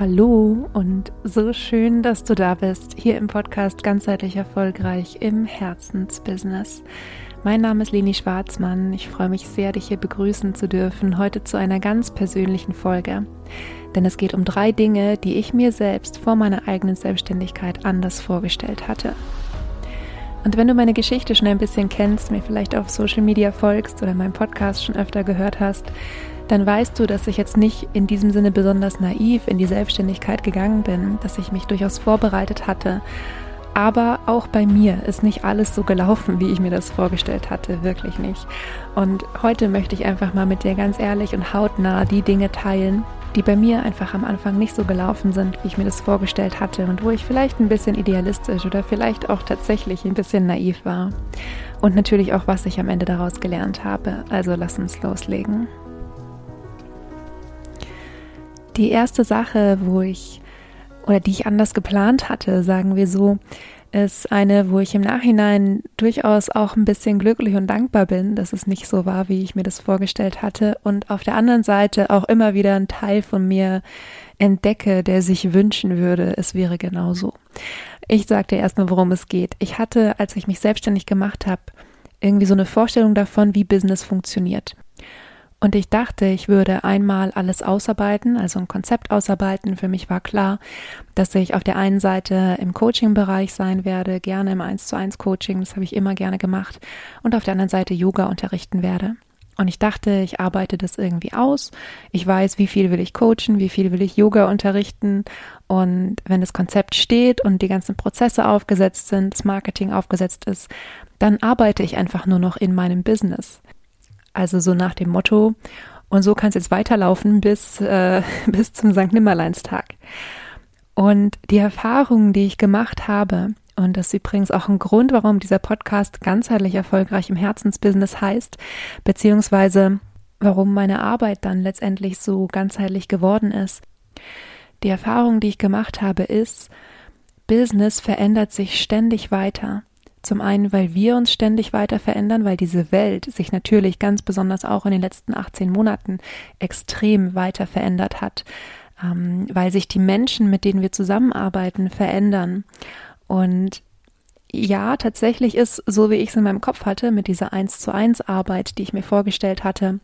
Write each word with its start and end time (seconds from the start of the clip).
Hallo 0.00 0.66
und 0.72 1.12
so 1.24 1.52
schön, 1.52 2.02
dass 2.02 2.24
du 2.24 2.34
da 2.34 2.54
bist, 2.54 2.94
hier 2.96 3.18
im 3.18 3.26
Podcast 3.26 3.82
Ganzheitlich 3.82 4.34
Erfolgreich 4.34 5.18
im 5.20 5.44
Herzensbusiness. 5.44 6.82
Mein 7.44 7.60
Name 7.60 7.82
ist 7.82 7.92
Leni 7.92 8.14
Schwarzmann. 8.14 8.94
Ich 8.94 9.10
freue 9.10 9.28
mich 9.28 9.46
sehr, 9.46 9.72
dich 9.72 9.88
hier 9.88 9.98
begrüßen 9.98 10.54
zu 10.54 10.68
dürfen, 10.68 11.18
heute 11.18 11.44
zu 11.44 11.58
einer 11.58 11.80
ganz 11.80 12.12
persönlichen 12.12 12.72
Folge. 12.72 13.26
Denn 13.94 14.06
es 14.06 14.16
geht 14.16 14.32
um 14.32 14.46
drei 14.46 14.72
Dinge, 14.72 15.18
die 15.18 15.36
ich 15.36 15.52
mir 15.52 15.70
selbst 15.70 16.16
vor 16.16 16.34
meiner 16.34 16.66
eigenen 16.66 16.96
Selbstständigkeit 16.96 17.84
anders 17.84 18.22
vorgestellt 18.22 18.88
hatte. 18.88 19.12
Und 20.44 20.56
wenn 20.56 20.68
du 20.68 20.72
meine 20.72 20.94
Geschichte 20.94 21.34
schon 21.34 21.48
ein 21.48 21.58
bisschen 21.58 21.90
kennst, 21.90 22.30
mir 22.30 22.40
vielleicht 22.40 22.74
auf 22.74 22.88
Social 22.88 23.22
Media 23.22 23.52
folgst 23.52 24.02
oder 24.02 24.14
meinen 24.14 24.32
Podcast 24.32 24.82
schon 24.82 24.96
öfter 24.96 25.24
gehört 25.24 25.60
hast, 25.60 25.92
dann 26.50 26.66
weißt 26.66 26.98
du, 26.98 27.06
dass 27.06 27.28
ich 27.28 27.36
jetzt 27.36 27.56
nicht 27.56 27.88
in 27.92 28.08
diesem 28.08 28.32
Sinne 28.32 28.50
besonders 28.50 28.98
naiv 28.98 29.42
in 29.46 29.56
die 29.56 29.66
Selbstständigkeit 29.66 30.42
gegangen 30.42 30.82
bin, 30.82 31.18
dass 31.22 31.38
ich 31.38 31.52
mich 31.52 31.64
durchaus 31.66 31.98
vorbereitet 31.98 32.66
hatte. 32.66 33.00
Aber 33.72 34.18
auch 34.26 34.48
bei 34.48 34.66
mir 34.66 35.04
ist 35.04 35.22
nicht 35.22 35.44
alles 35.44 35.76
so 35.76 35.84
gelaufen, 35.84 36.40
wie 36.40 36.50
ich 36.50 36.58
mir 36.58 36.70
das 36.70 36.90
vorgestellt 36.90 37.50
hatte, 37.50 37.84
wirklich 37.84 38.18
nicht. 38.18 38.48
Und 38.96 39.24
heute 39.42 39.68
möchte 39.68 39.94
ich 39.94 40.04
einfach 40.06 40.34
mal 40.34 40.44
mit 40.44 40.64
dir 40.64 40.74
ganz 40.74 40.98
ehrlich 40.98 41.34
und 41.34 41.54
hautnah 41.54 42.04
die 42.04 42.22
Dinge 42.22 42.50
teilen, 42.50 43.04
die 43.36 43.42
bei 43.42 43.54
mir 43.54 43.84
einfach 43.84 44.12
am 44.12 44.24
Anfang 44.24 44.58
nicht 44.58 44.74
so 44.74 44.82
gelaufen 44.82 45.32
sind, 45.32 45.56
wie 45.62 45.68
ich 45.68 45.78
mir 45.78 45.84
das 45.84 46.00
vorgestellt 46.00 46.58
hatte 46.58 46.84
und 46.86 47.04
wo 47.04 47.10
ich 47.10 47.24
vielleicht 47.24 47.60
ein 47.60 47.68
bisschen 47.68 47.94
idealistisch 47.94 48.66
oder 48.66 48.82
vielleicht 48.82 49.30
auch 49.30 49.44
tatsächlich 49.44 50.04
ein 50.04 50.14
bisschen 50.14 50.46
naiv 50.46 50.84
war. 50.84 51.10
Und 51.80 51.94
natürlich 51.94 52.34
auch, 52.34 52.48
was 52.48 52.66
ich 52.66 52.80
am 52.80 52.88
Ende 52.88 53.06
daraus 53.06 53.38
gelernt 53.38 53.84
habe. 53.84 54.24
Also 54.30 54.56
lass 54.56 54.80
uns 54.80 55.00
loslegen. 55.00 55.68
Die 58.80 58.92
erste 58.92 59.24
Sache, 59.24 59.76
wo 59.82 60.00
ich 60.00 60.40
oder 61.06 61.20
die 61.20 61.32
ich 61.32 61.44
anders 61.46 61.74
geplant 61.74 62.30
hatte, 62.30 62.62
sagen 62.62 62.96
wir 62.96 63.06
so, 63.06 63.36
ist 63.92 64.32
eine, 64.32 64.70
wo 64.70 64.78
ich 64.78 64.94
im 64.94 65.02
Nachhinein 65.02 65.82
durchaus 65.98 66.48
auch 66.48 66.76
ein 66.76 66.86
bisschen 66.86 67.18
glücklich 67.18 67.56
und 67.56 67.66
dankbar 67.66 68.06
bin, 68.06 68.36
dass 68.36 68.54
es 68.54 68.66
nicht 68.66 68.88
so 68.88 69.04
war, 69.04 69.28
wie 69.28 69.42
ich 69.42 69.54
mir 69.54 69.64
das 69.64 69.80
vorgestellt 69.80 70.40
hatte. 70.40 70.78
Und 70.82 71.10
auf 71.10 71.22
der 71.24 71.34
anderen 71.34 71.62
Seite 71.62 72.08
auch 72.08 72.24
immer 72.24 72.54
wieder 72.54 72.74
ein 72.74 72.88
Teil 72.88 73.20
von 73.20 73.46
mir 73.46 73.82
entdecke, 74.38 75.04
der 75.04 75.20
sich 75.20 75.52
wünschen 75.52 75.98
würde, 75.98 76.38
es 76.38 76.54
wäre 76.54 76.78
genauso. 76.78 77.34
Ich 78.08 78.24
sagte 78.28 78.56
erstmal, 78.56 78.88
worum 78.88 79.12
es 79.12 79.26
geht. 79.26 79.56
Ich 79.58 79.76
hatte, 79.76 80.18
als 80.18 80.36
ich 80.36 80.46
mich 80.46 80.58
selbstständig 80.58 81.04
gemacht 81.04 81.46
habe, 81.46 81.60
irgendwie 82.22 82.46
so 82.46 82.54
eine 82.54 82.64
Vorstellung 82.64 83.14
davon, 83.14 83.54
wie 83.54 83.64
Business 83.64 84.02
funktioniert. 84.04 84.74
Und 85.62 85.74
ich 85.74 85.90
dachte, 85.90 86.24
ich 86.24 86.48
würde 86.48 86.84
einmal 86.84 87.32
alles 87.32 87.62
ausarbeiten, 87.62 88.38
also 88.38 88.58
ein 88.58 88.66
Konzept 88.66 89.10
ausarbeiten. 89.10 89.76
Für 89.76 89.88
mich 89.88 90.08
war 90.08 90.20
klar, 90.20 90.58
dass 91.14 91.34
ich 91.34 91.52
auf 91.54 91.62
der 91.62 91.76
einen 91.76 92.00
Seite 92.00 92.56
im 92.58 92.72
Coaching-Bereich 92.72 93.52
sein 93.52 93.84
werde, 93.84 94.20
gerne 94.20 94.52
im 94.52 94.62
1 94.62 94.86
zu 94.86 94.96
1 94.96 95.18
Coaching, 95.18 95.60
das 95.60 95.72
habe 95.72 95.84
ich 95.84 95.94
immer 95.94 96.14
gerne 96.14 96.38
gemacht, 96.38 96.80
und 97.22 97.34
auf 97.34 97.44
der 97.44 97.52
anderen 97.52 97.68
Seite 97.68 97.92
Yoga 97.92 98.24
unterrichten 98.24 98.82
werde. 98.82 99.16
Und 99.58 99.68
ich 99.68 99.78
dachte, 99.78 100.20
ich 100.20 100.40
arbeite 100.40 100.78
das 100.78 100.96
irgendwie 100.96 101.34
aus. 101.34 101.70
Ich 102.12 102.26
weiß, 102.26 102.56
wie 102.56 102.66
viel 102.66 102.90
will 102.90 103.00
ich 103.00 103.12
coachen, 103.12 103.58
wie 103.58 103.68
viel 103.68 103.92
will 103.92 104.00
ich 104.00 104.16
Yoga 104.16 104.48
unterrichten. 104.48 105.26
Und 105.66 106.16
wenn 106.24 106.40
das 106.40 106.54
Konzept 106.54 106.94
steht 106.94 107.44
und 107.44 107.60
die 107.60 107.68
ganzen 107.68 107.94
Prozesse 107.94 108.48
aufgesetzt 108.48 109.08
sind, 109.08 109.34
das 109.34 109.44
Marketing 109.44 109.92
aufgesetzt 109.92 110.46
ist, 110.46 110.70
dann 111.18 111.42
arbeite 111.42 111.82
ich 111.82 111.98
einfach 111.98 112.24
nur 112.24 112.38
noch 112.38 112.56
in 112.56 112.74
meinem 112.74 113.02
Business. 113.02 113.60
Also 114.40 114.58
so 114.58 114.72
nach 114.72 114.94
dem 114.94 115.10
Motto, 115.10 115.54
und 116.08 116.22
so 116.22 116.34
kann 116.34 116.48
es 116.48 116.54
jetzt 116.54 116.70
weiterlaufen 116.70 117.42
bis, 117.42 117.78
äh, 117.82 118.22
bis 118.46 118.72
zum 118.72 118.92
St. 118.92 119.12
Nimmerleinstag. 119.12 119.84
Und 120.94 121.38
die 121.50 121.58
Erfahrungen, 121.58 122.32
die 122.32 122.46
ich 122.46 122.56
gemacht 122.56 123.06
habe, 123.06 123.48
und 123.76 123.98
das 123.98 124.06
ist 124.06 124.14
übrigens 124.14 124.50
auch 124.50 124.68
ein 124.68 124.78
Grund, 124.78 125.12
warum 125.12 125.40
dieser 125.40 125.58
Podcast 125.58 126.22
ganzheitlich 126.22 126.74
erfolgreich 126.74 127.28
im 127.28 127.36
Herzensbusiness 127.36 128.22
heißt, 128.22 128.56
beziehungsweise 129.04 130.00
warum 130.38 130.72
meine 130.72 131.02
Arbeit 131.02 131.44
dann 131.44 131.60
letztendlich 131.60 132.18
so 132.18 132.46
ganzheitlich 132.46 133.08
geworden 133.08 133.52
ist. 133.52 133.82
Die 134.82 134.88
Erfahrung, 134.88 135.40
die 135.40 135.48
ich 135.48 135.58
gemacht 135.58 136.00
habe, 136.00 136.22
ist, 136.22 136.70
Business 137.46 138.00
verändert 138.00 138.52
sich 138.52 138.80
ständig 138.80 139.30
weiter. 139.30 139.82
Zum 140.22 140.40
einen, 140.42 140.72
weil 140.72 140.94
wir 140.94 141.16
uns 141.16 141.32
ständig 141.32 141.72
weiter 141.72 141.98
verändern, 141.98 142.44
weil 142.44 142.56
diese 142.56 142.92
Welt 142.92 143.24
sich 143.24 143.52
natürlich 143.52 143.98
ganz 143.98 144.20
besonders 144.20 144.64
auch 144.66 144.84
in 144.84 144.92
den 144.92 145.00
letzten 145.00 145.34
18 145.34 145.70
Monaten 145.70 146.18
extrem 146.58 147.34
weiter 147.34 147.66
verändert 147.66 148.20
hat, 148.20 148.44
ähm, 149.02 149.46
weil 149.50 149.72
sich 149.72 149.88
die 149.88 149.98
Menschen, 149.98 150.50
mit 150.50 150.64
denen 150.64 150.82
wir 150.82 150.92
zusammenarbeiten, 150.92 151.88
verändern. 151.88 152.64
Und 153.28 153.82
ja, 154.52 154.96
tatsächlich 154.96 155.56
ist, 155.56 155.82
so 155.86 156.10
wie 156.10 156.16
ich 156.16 156.30
es 156.30 156.36
in 156.36 156.42
meinem 156.42 156.60
Kopf 156.60 156.84
hatte, 156.84 157.12
mit 157.12 157.26
dieser 157.26 157.52
1 157.52 157.78
zu 157.78 157.92
1 157.94 158.20
Arbeit, 158.22 158.76
die 158.76 158.82
ich 158.82 158.92
mir 158.92 159.02
vorgestellt 159.02 159.64
hatte, 159.64 160.00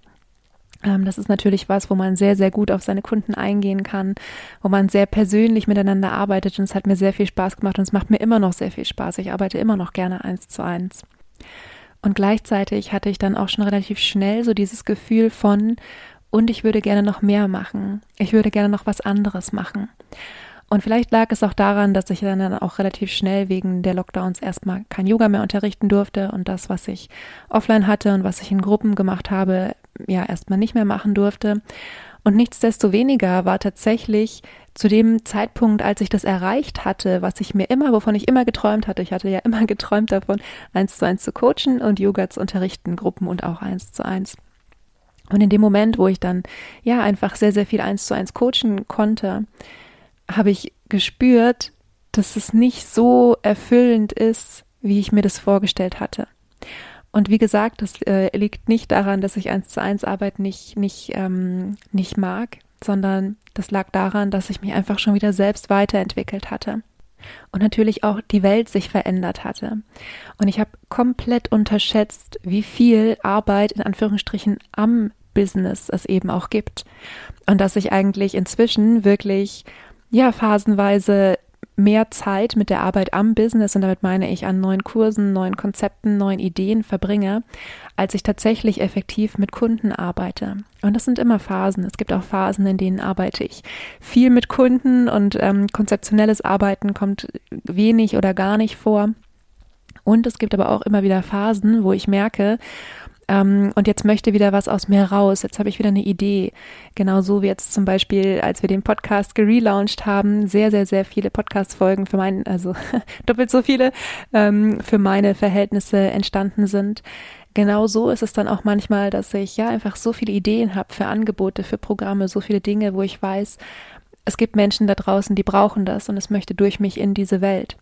das 0.83 1.19
ist 1.19 1.29
natürlich 1.29 1.69
was, 1.69 1.91
wo 1.91 1.95
man 1.95 2.17
sehr, 2.17 2.37
sehr 2.37 2.51
gut 2.51 2.71
auf 2.71 2.83
seine 2.83 3.03
Kunden 3.03 3.35
eingehen 3.35 3.83
kann, 3.83 4.15
wo 4.63 4.69
man 4.69 4.89
sehr 4.89 5.07
persönlich 5.07 5.67
miteinander 5.67 6.13
arbeitet 6.13 6.59
und 6.59 6.65
es 6.65 6.75
hat 6.75 6.87
mir 6.87 6.97
sehr 6.97 7.13
viel 7.13 7.27
Spaß 7.27 7.57
gemacht 7.57 7.79
und 7.79 7.85
es 7.85 7.93
macht 7.93 8.11
mir 8.11 8.19
immer 8.19 8.39
noch 8.39 8.53
sehr 8.53 8.71
viel 8.71 8.85
Spaß. 8.85 9.19
Ich 9.19 9.33
arbeite 9.33 9.59
immer 9.59 9.77
noch 9.77 9.93
gerne 9.93 10.25
eins 10.25 10.49
zu 10.49 10.63
eins. 10.63 11.03
Und 12.03 12.15
gleichzeitig 12.15 12.93
hatte 12.93 13.09
ich 13.09 13.19
dann 13.19 13.37
auch 13.37 13.49
schon 13.49 13.65
relativ 13.65 13.99
schnell 13.99 14.45
so 14.45 14.55
dieses 14.55 14.85
Gefühl 14.85 15.31
von, 15.31 15.77
und 16.31 16.51
ich 16.51 16.65
würde 16.65 16.81
gerne 16.81 17.03
noch 17.03 17.23
mehr 17.23 17.49
machen. 17.49 18.03
Ich 18.19 18.33
würde 18.33 18.51
gerne 18.51 18.69
noch 18.69 18.87
was 18.87 19.01
anderes 19.01 19.53
machen. 19.53 19.89
Und 20.69 20.83
vielleicht 20.83 21.13
lag 21.13 21.29
es 21.31 21.43
auch 21.43 21.53
daran, 21.53 21.95
dass 21.95 22.11
ich 22.11 22.21
dann 22.21 22.55
auch 22.59 22.79
relativ 22.79 23.11
schnell 23.11 23.49
wegen 23.49 23.83
der 23.83 23.95
Lockdowns 23.95 24.41
erstmal 24.41 24.85
kein 24.89 25.07
Yoga 25.07 25.29
mehr 25.29 25.43
unterrichten 25.43 25.89
durfte 25.89 26.33
und 26.33 26.49
das, 26.49 26.69
was 26.69 26.89
ich 26.89 27.09
offline 27.49 27.87
hatte 27.87 28.13
und 28.13 28.25
was 28.25 28.43
ich 28.43 28.51
in 28.51 28.61
Gruppen 28.61 28.97
gemacht 28.97 29.31
habe, 29.31 29.77
ja 30.07 30.25
erstmal 30.25 30.59
nicht 30.59 30.75
mehr 30.75 30.85
machen 30.85 31.15
durfte. 31.15 31.63
Und 32.25 32.35
nichtsdestoweniger 32.35 33.45
war 33.45 33.59
tatsächlich 33.59 34.43
zu 34.75 34.89
dem 34.89 35.25
Zeitpunkt, 35.25 35.81
als 35.81 36.01
ich 36.01 36.09
das 36.09 36.25
erreicht 36.25 36.85
hatte, 36.85 37.23
was 37.23 37.41
ich 37.41 37.55
mir 37.55 37.71
immer, 37.71 37.93
wovon 37.93 38.15
ich 38.15 38.29
immer 38.29 38.45
geträumt 38.45 38.89
hatte, 38.89 39.01
ich 39.01 39.13
hatte 39.13 39.29
ja 39.29 39.39
immer 39.39 39.65
geträumt 39.67 40.13
davon, 40.13 40.41
eins 40.73 40.99
zu 40.99 41.07
eins 41.07 41.23
zu 41.23 41.33
coachen 41.33 41.81
und 41.81 42.01
Yoga 42.01 42.29
zu 42.29 42.41
unterrichten, 42.41 42.97
Gruppen 42.97 43.29
und 43.29 43.45
auch 43.45 43.63
eins 43.63 43.93
zu 43.93 44.05
eins. 44.05 44.37
Und 45.31 45.41
in 45.41 45.51
dem 45.51 45.61
Moment, 45.61 45.99
wo 45.99 46.09
ich 46.09 46.21
dann 46.21 46.43
ja 46.83 47.01
einfach 47.01 47.37
sehr, 47.37 47.53
sehr 47.53 47.67
viel 47.67 47.81
eins 47.81 48.07
zu 48.07 48.15
eins 48.15 48.35
coachen 48.35 48.87
konnte, 48.87 49.45
habe 50.31 50.51
ich 50.51 50.73
gespürt, 50.89 51.73
dass 52.13 52.37
es 52.37 52.53
nicht 52.53 52.87
so 52.87 53.37
erfüllend 53.43 54.13
ist, 54.13 54.65
wie 54.81 55.01
ich 55.01 55.13
mir 55.13 55.23
das 55.23 55.39
vorgestellt 55.39 56.01
hatte. 56.01 56.29
Und 57.17 57.31
wie 57.31 57.39
gesagt, 57.39 57.81
das 57.81 58.03
äh, 58.03 58.29
liegt 58.37 58.69
nicht 58.69 58.93
daran, 58.93 59.23
dass 59.23 59.39
ich 59.39 59.49
eins 59.49 59.71
zu 59.71 59.81
eins 59.81 60.05
Arbeit 60.05 60.39
nicht, 60.39 60.77
nicht, 60.77 61.13
ähm, 61.15 61.79
nicht 61.91 62.19
mag, 62.19 62.59
sondern 62.85 63.37
das 63.55 63.71
lag 63.71 63.89
daran, 63.89 64.31
dass 64.31 64.51
ich 64.51 64.61
mich 64.61 64.75
einfach 64.75 64.99
schon 64.99 65.15
wieder 65.15 65.33
selbst 65.33 65.71
weiterentwickelt 65.71 66.51
hatte. 66.51 66.83
Und 67.53 67.63
natürlich 67.63 68.05
auch 68.05 68.21
die 68.21 68.43
Welt 68.43 68.69
sich 68.69 68.91
verändert 68.91 69.45
hatte. 69.45 69.79
Und 70.37 70.49
ich 70.49 70.61
habe 70.61 70.69
komplett 70.91 71.51
unterschätzt, 71.51 72.39
wie 72.43 72.63
viel 72.63 73.17
Arbeit 73.23 73.73
in 73.73 73.81
Anführungsstrichen 73.81 74.59
am 74.73 75.11
Business 75.33 75.89
es 75.89 76.05
eben 76.05 76.29
auch 76.29 76.51
gibt. 76.51 76.85
Und 77.47 77.63
dass 77.63 77.77
ich 77.77 77.93
eigentlich 77.93 78.35
inzwischen 78.35 79.07
wirklich 79.07 79.65
ja, 80.11 80.33
phasenweise 80.33 81.39
mehr 81.77 82.11
Zeit 82.11 82.57
mit 82.57 82.71
der 82.71 82.81
Arbeit 82.81 83.13
am 83.13 83.35
Business 83.35 83.77
und 83.77 83.83
damit 83.83 84.03
meine 84.03 84.31
ich 84.31 84.47
an 84.47 84.61
neuen 84.61 84.83
Kursen, 84.83 85.35
neuen 85.35 85.57
Konzepten, 85.57 86.17
neuen 86.17 86.39
Ideen 86.39 86.83
verbringe, 86.83 87.43
als 87.97 88.15
ich 88.15 88.23
tatsächlich 88.23 88.81
effektiv 88.81 89.37
mit 89.37 89.53
Kunden 89.53 89.93
arbeite. 89.93 90.57
Und 90.81 90.95
das 90.97 91.05
sind 91.05 91.19
immer 91.19 91.39
Phasen. 91.39 91.85
Es 91.85 91.99
gibt 91.99 92.13
auch 92.15 92.23
Phasen, 92.23 92.67
in 92.67 92.79
denen 92.79 93.01
arbeite 93.01 93.45
ich 93.45 93.63
viel 94.01 94.31
mit 94.31 94.49
Kunden 94.49 95.09
und 95.09 95.37
ähm, 95.39 95.67
konzeptionelles 95.69 96.41
Arbeiten 96.41 96.95
kommt 96.95 97.29
wenig 97.51 98.17
oder 98.17 98.33
gar 98.33 98.57
nicht 98.57 98.77
vor. 98.77 99.11
Und 100.03 100.27
es 100.27 100.39
gibt 100.39 100.55
aber 100.55 100.71
auch 100.71 100.83
immer 100.83 101.03
wieder 101.03 101.23
Phasen, 101.23 101.85
wo 101.85 101.93
ich 101.93 102.09
merke, 102.09 102.59
ähm, 103.29 103.73
und 103.75 103.89
jetzt 103.89 104.05
möchte 104.05 104.33
wieder 104.33 104.53
was 104.53 104.69
aus 104.69 104.89
mir 104.89 105.05
raus. 105.05 105.43
Jetzt 105.43 105.59
habe 105.59 105.69
ich 105.69 105.79
wieder 105.79 105.89
eine 105.89 106.03
Idee. 106.03 106.53
Genauso 106.95 107.43
wie 107.43 107.47
jetzt 107.47 107.73
zum 107.73 107.85
Beispiel, 107.85 108.41
als 108.41 108.63
wir 108.63 108.69
den 108.69 108.83
Podcast 108.83 109.35
gelauncht 109.35 110.07
haben, 110.07 110.47
sehr, 110.47 110.71
sehr, 110.71 110.87
sehr 110.87 111.05
viele 111.05 111.31
Podcast-Folgen 111.31 112.07
für 112.07 112.17
meinen, 112.17 112.47
also 112.47 112.75
doppelt 113.27 113.51
so 113.51 113.63
viele, 113.63 113.93
ähm, 114.33 114.81
für 114.81 114.99
meine 114.99 115.35
Verhältnisse 115.35 115.99
entstanden 115.99 116.67
sind. 116.67 117.03
Genau 117.55 117.87
so 117.87 118.11
ist 118.11 118.23
es 118.23 118.33
dann 118.33 118.49
auch 118.49 118.65
manchmal, 118.65 119.11
dass 119.11 119.33
ich 119.35 119.57
ja 119.57 119.69
einfach 119.69 119.97
so 119.97 120.13
viele 120.13 120.33
Ideen 120.33 120.75
habe 120.75 120.93
für 120.93 121.07
Angebote, 121.07 121.65
für 121.65 121.79
Programme, 121.79 122.29
so 122.29 122.41
viele 122.41 122.61
Dinge, 122.61 122.95
wo 122.95 123.03
ich 123.03 123.21
weiß, 123.21 123.57
es 124.27 124.37
gibt 124.37 124.57
Menschen 124.57 124.87
da 124.87 124.95
draußen, 124.95 125.35
die 125.35 125.43
brauchen 125.43 125.85
das 125.85 126.09
und 126.09 126.17
es 126.17 126.31
möchte 126.31 126.55
durch 126.55 126.81
mich 126.81 127.01
in 127.01 127.15
diese 127.15 127.41
Welt. 127.41 127.77